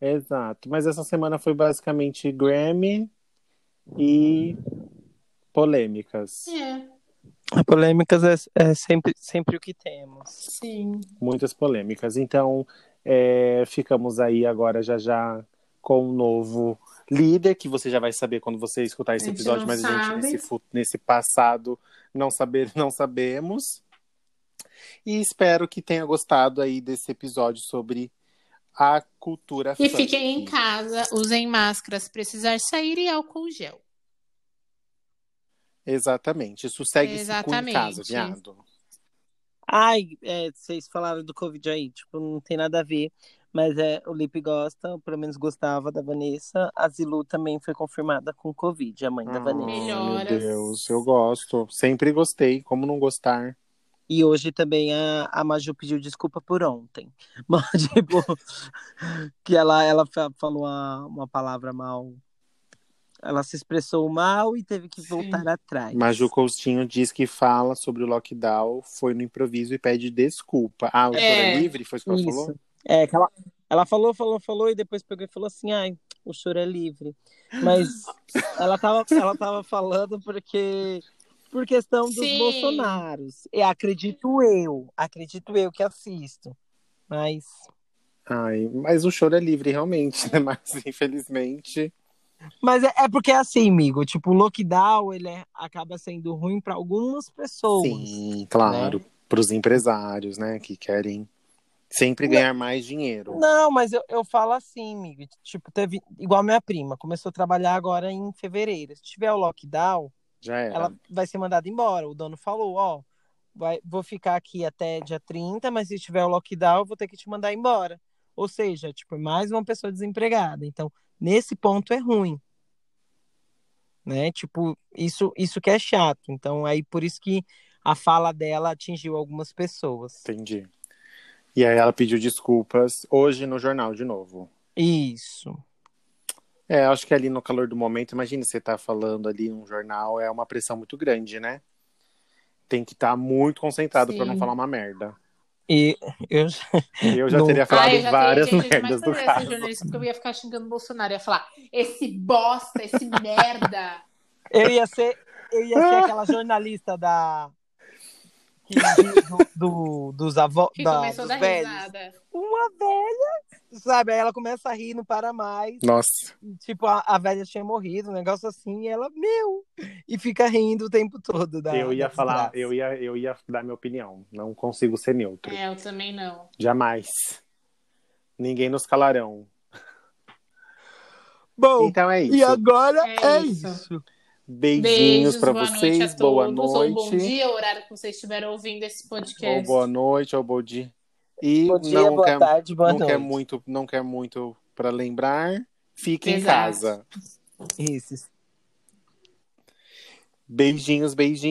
[0.00, 0.68] Exato.
[0.68, 3.10] Mas essa semana foi basicamente Grammy
[3.96, 4.56] e
[5.52, 6.46] polêmicas.
[6.48, 6.86] É,
[7.66, 10.28] Polêmicas é, é sempre, sempre o que temos.
[10.28, 11.00] sim.
[11.20, 12.16] Muitas polêmicas.
[12.16, 12.66] Então,
[13.04, 15.44] é, ficamos aí agora já já
[15.80, 16.78] com um novo
[17.10, 20.16] líder, que você já vai saber quando você escutar esse A gente episódio, mas a
[20.16, 21.78] gente nesse, nesse passado
[22.12, 23.82] não saber, não sabemos.
[25.06, 28.10] E espero que tenha gostado aí desse episódio sobre
[28.74, 29.96] a cultura E funk.
[30.02, 33.80] fiquem em casa, usem máscaras, se precisar sair e álcool gel.
[35.92, 36.66] Exatamente.
[36.66, 38.08] Isso segue se em casa, Exatamente.
[38.08, 38.56] viado.
[39.70, 43.12] Ai, é, vocês falaram do Covid aí, tipo, não tem nada a ver.
[43.52, 46.70] Mas é, o Lipe gosta, ou pelo menos gostava da Vanessa.
[46.76, 49.66] A Zilu também foi confirmada com Covid, a mãe da Ah, Vanessa.
[49.66, 50.30] Melhoras.
[50.30, 51.66] Meu Deus, eu gosto.
[51.70, 52.62] Sempre gostei.
[52.62, 53.56] Como não gostar?
[54.08, 57.12] E hoje também a, a Maju pediu desculpa por ontem.
[57.48, 58.22] Mas, tipo,
[59.44, 62.12] que ela, ela fa- falou uma, uma palavra mal.
[63.22, 65.08] Ela se expressou mal e teve que Sim.
[65.08, 65.94] voltar atrás.
[65.94, 70.88] Maju Coutinho diz que fala sobre o lockdown, foi no improviso e pede desculpa.
[70.92, 71.20] Ah, o É.
[71.20, 71.84] choro é livre?
[71.84, 72.50] Foi isso que ela falou?
[72.50, 72.60] Isso.
[72.84, 73.28] É, que ela,
[73.68, 77.14] ela falou, falou, falou, e depois pegou e falou assim, ai, o choro é livre.
[77.62, 78.04] Mas
[78.60, 81.00] ela tava, ela tava falando porque
[81.50, 82.38] por questão dos Sim.
[82.38, 83.48] Bolsonaros.
[83.52, 86.56] E acredito eu, acredito eu que assisto.
[87.08, 87.44] Mas
[88.30, 90.38] Ai, mas o choro é livre, realmente, né?
[90.38, 91.92] Mas infelizmente.
[92.62, 96.60] Mas é, é porque é assim, amigo, tipo, o lockdown, ele é- acaba sendo ruim
[96.60, 97.88] para algumas pessoas.
[97.88, 99.00] Sim, claro.
[99.28, 100.58] Para os empresários, né?
[100.58, 101.28] Que querem
[101.90, 103.38] sempre ganhar mais dinheiro.
[103.38, 107.74] Não, mas eu, eu falo assim, amigo, tipo, teve, igual minha prima, começou a trabalhar
[107.74, 108.94] agora em fevereiro.
[108.96, 110.10] Se tiver o lockdown,
[110.40, 110.74] Já era.
[110.74, 112.08] ela vai ser mandada embora.
[112.08, 113.02] O dono falou, ó,
[113.54, 117.08] vai, vou ficar aqui até dia 30, mas se tiver o lockdown, eu vou ter
[117.08, 118.00] que te mandar embora.
[118.36, 120.64] Ou seja, tipo, mais uma pessoa desempregada.
[120.64, 122.40] Então, nesse ponto é ruim.
[124.04, 124.32] Né?
[124.32, 126.30] Tipo, isso, isso que é chato.
[126.30, 127.44] Então, aí por isso que
[127.84, 130.20] a fala dela atingiu algumas pessoas.
[130.20, 130.66] Entendi.
[131.54, 134.50] E aí ela pediu desculpas hoje no jornal de novo.
[134.76, 135.56] Isso.
[136.68, 140.20] É, acho que ali no calor do momento, imagina você tá falando ali um jornal,
[140.20, 141.62] é uma pressão muito grande, né?
[142.68, 145.16] Tem que estar muito concentrado para não falar uma merda.
[145.68, 145.98] E
[146.30, 146.46] eu,
[147.02, 147.46] Eu já Não.
[147.46, 149.50] teria falado Ah, eu já várias teria, merdas do quando eu ia ser caso.
[149.50, 151.12] jornalista, porque eu ia ficar xingando o Bolsonaro.
[151.12, 154.02] Eu ia falar, esse bosta, esse merda.
[154.50, 155.18] eu ia ser,
[155.52, 157.50] eu ia ser aquela jornalista da
[158.74, 161.68] do, do- dos avós, Que da, dos velhos.
[161.70, 162.12] risada.
[162.32, 164.12] Uma velha, sabe?
[164.12, 165.78] Aí ela começa a rir, não para mais.
[165.82, 169.64] Nossa, Tipo, a, a velha tinha morrido, um negócio assim, e ela, meu,
[170.06, 171.60] e fica rindo o tempo todo.
[171.62, 174.24] Da, eu ia falar, eu ia, eu ia dar minha opinião.
[174.32, 175.52] Não consigo ser neutro.
[175.54, 176.48] É, eu também não.
[176.58, 177.08] Jamais.
[178.38, 179.46] Ninguém nos calarão.
[181.56, 182.46] Bom, Então é e isso.
[182.46, 183.66] agora É é, isso.
[183.66, 184.04] isso.
[184.48, 186.14] Beijinhos noite vocês.
[186.14, 187.16] a Boa todos, Ou bom noite.
[187.18, 189.66] dia, o horário que vocês estiveram ouvindo esse Ou podcast.
[189.66, 190.92] boa noite, ou bom dia.
[191.42, 193.10] E Bom dia, não boa quer, tarde, boa não noite.
[193.10, 196.56] quer muito, não quer muito para lembrar, fique em Exato.
[196.80, 197.06] casa.
[197.78, 198.26] Isso.
[200.48, 201.42] Beijinhos, beijinhos.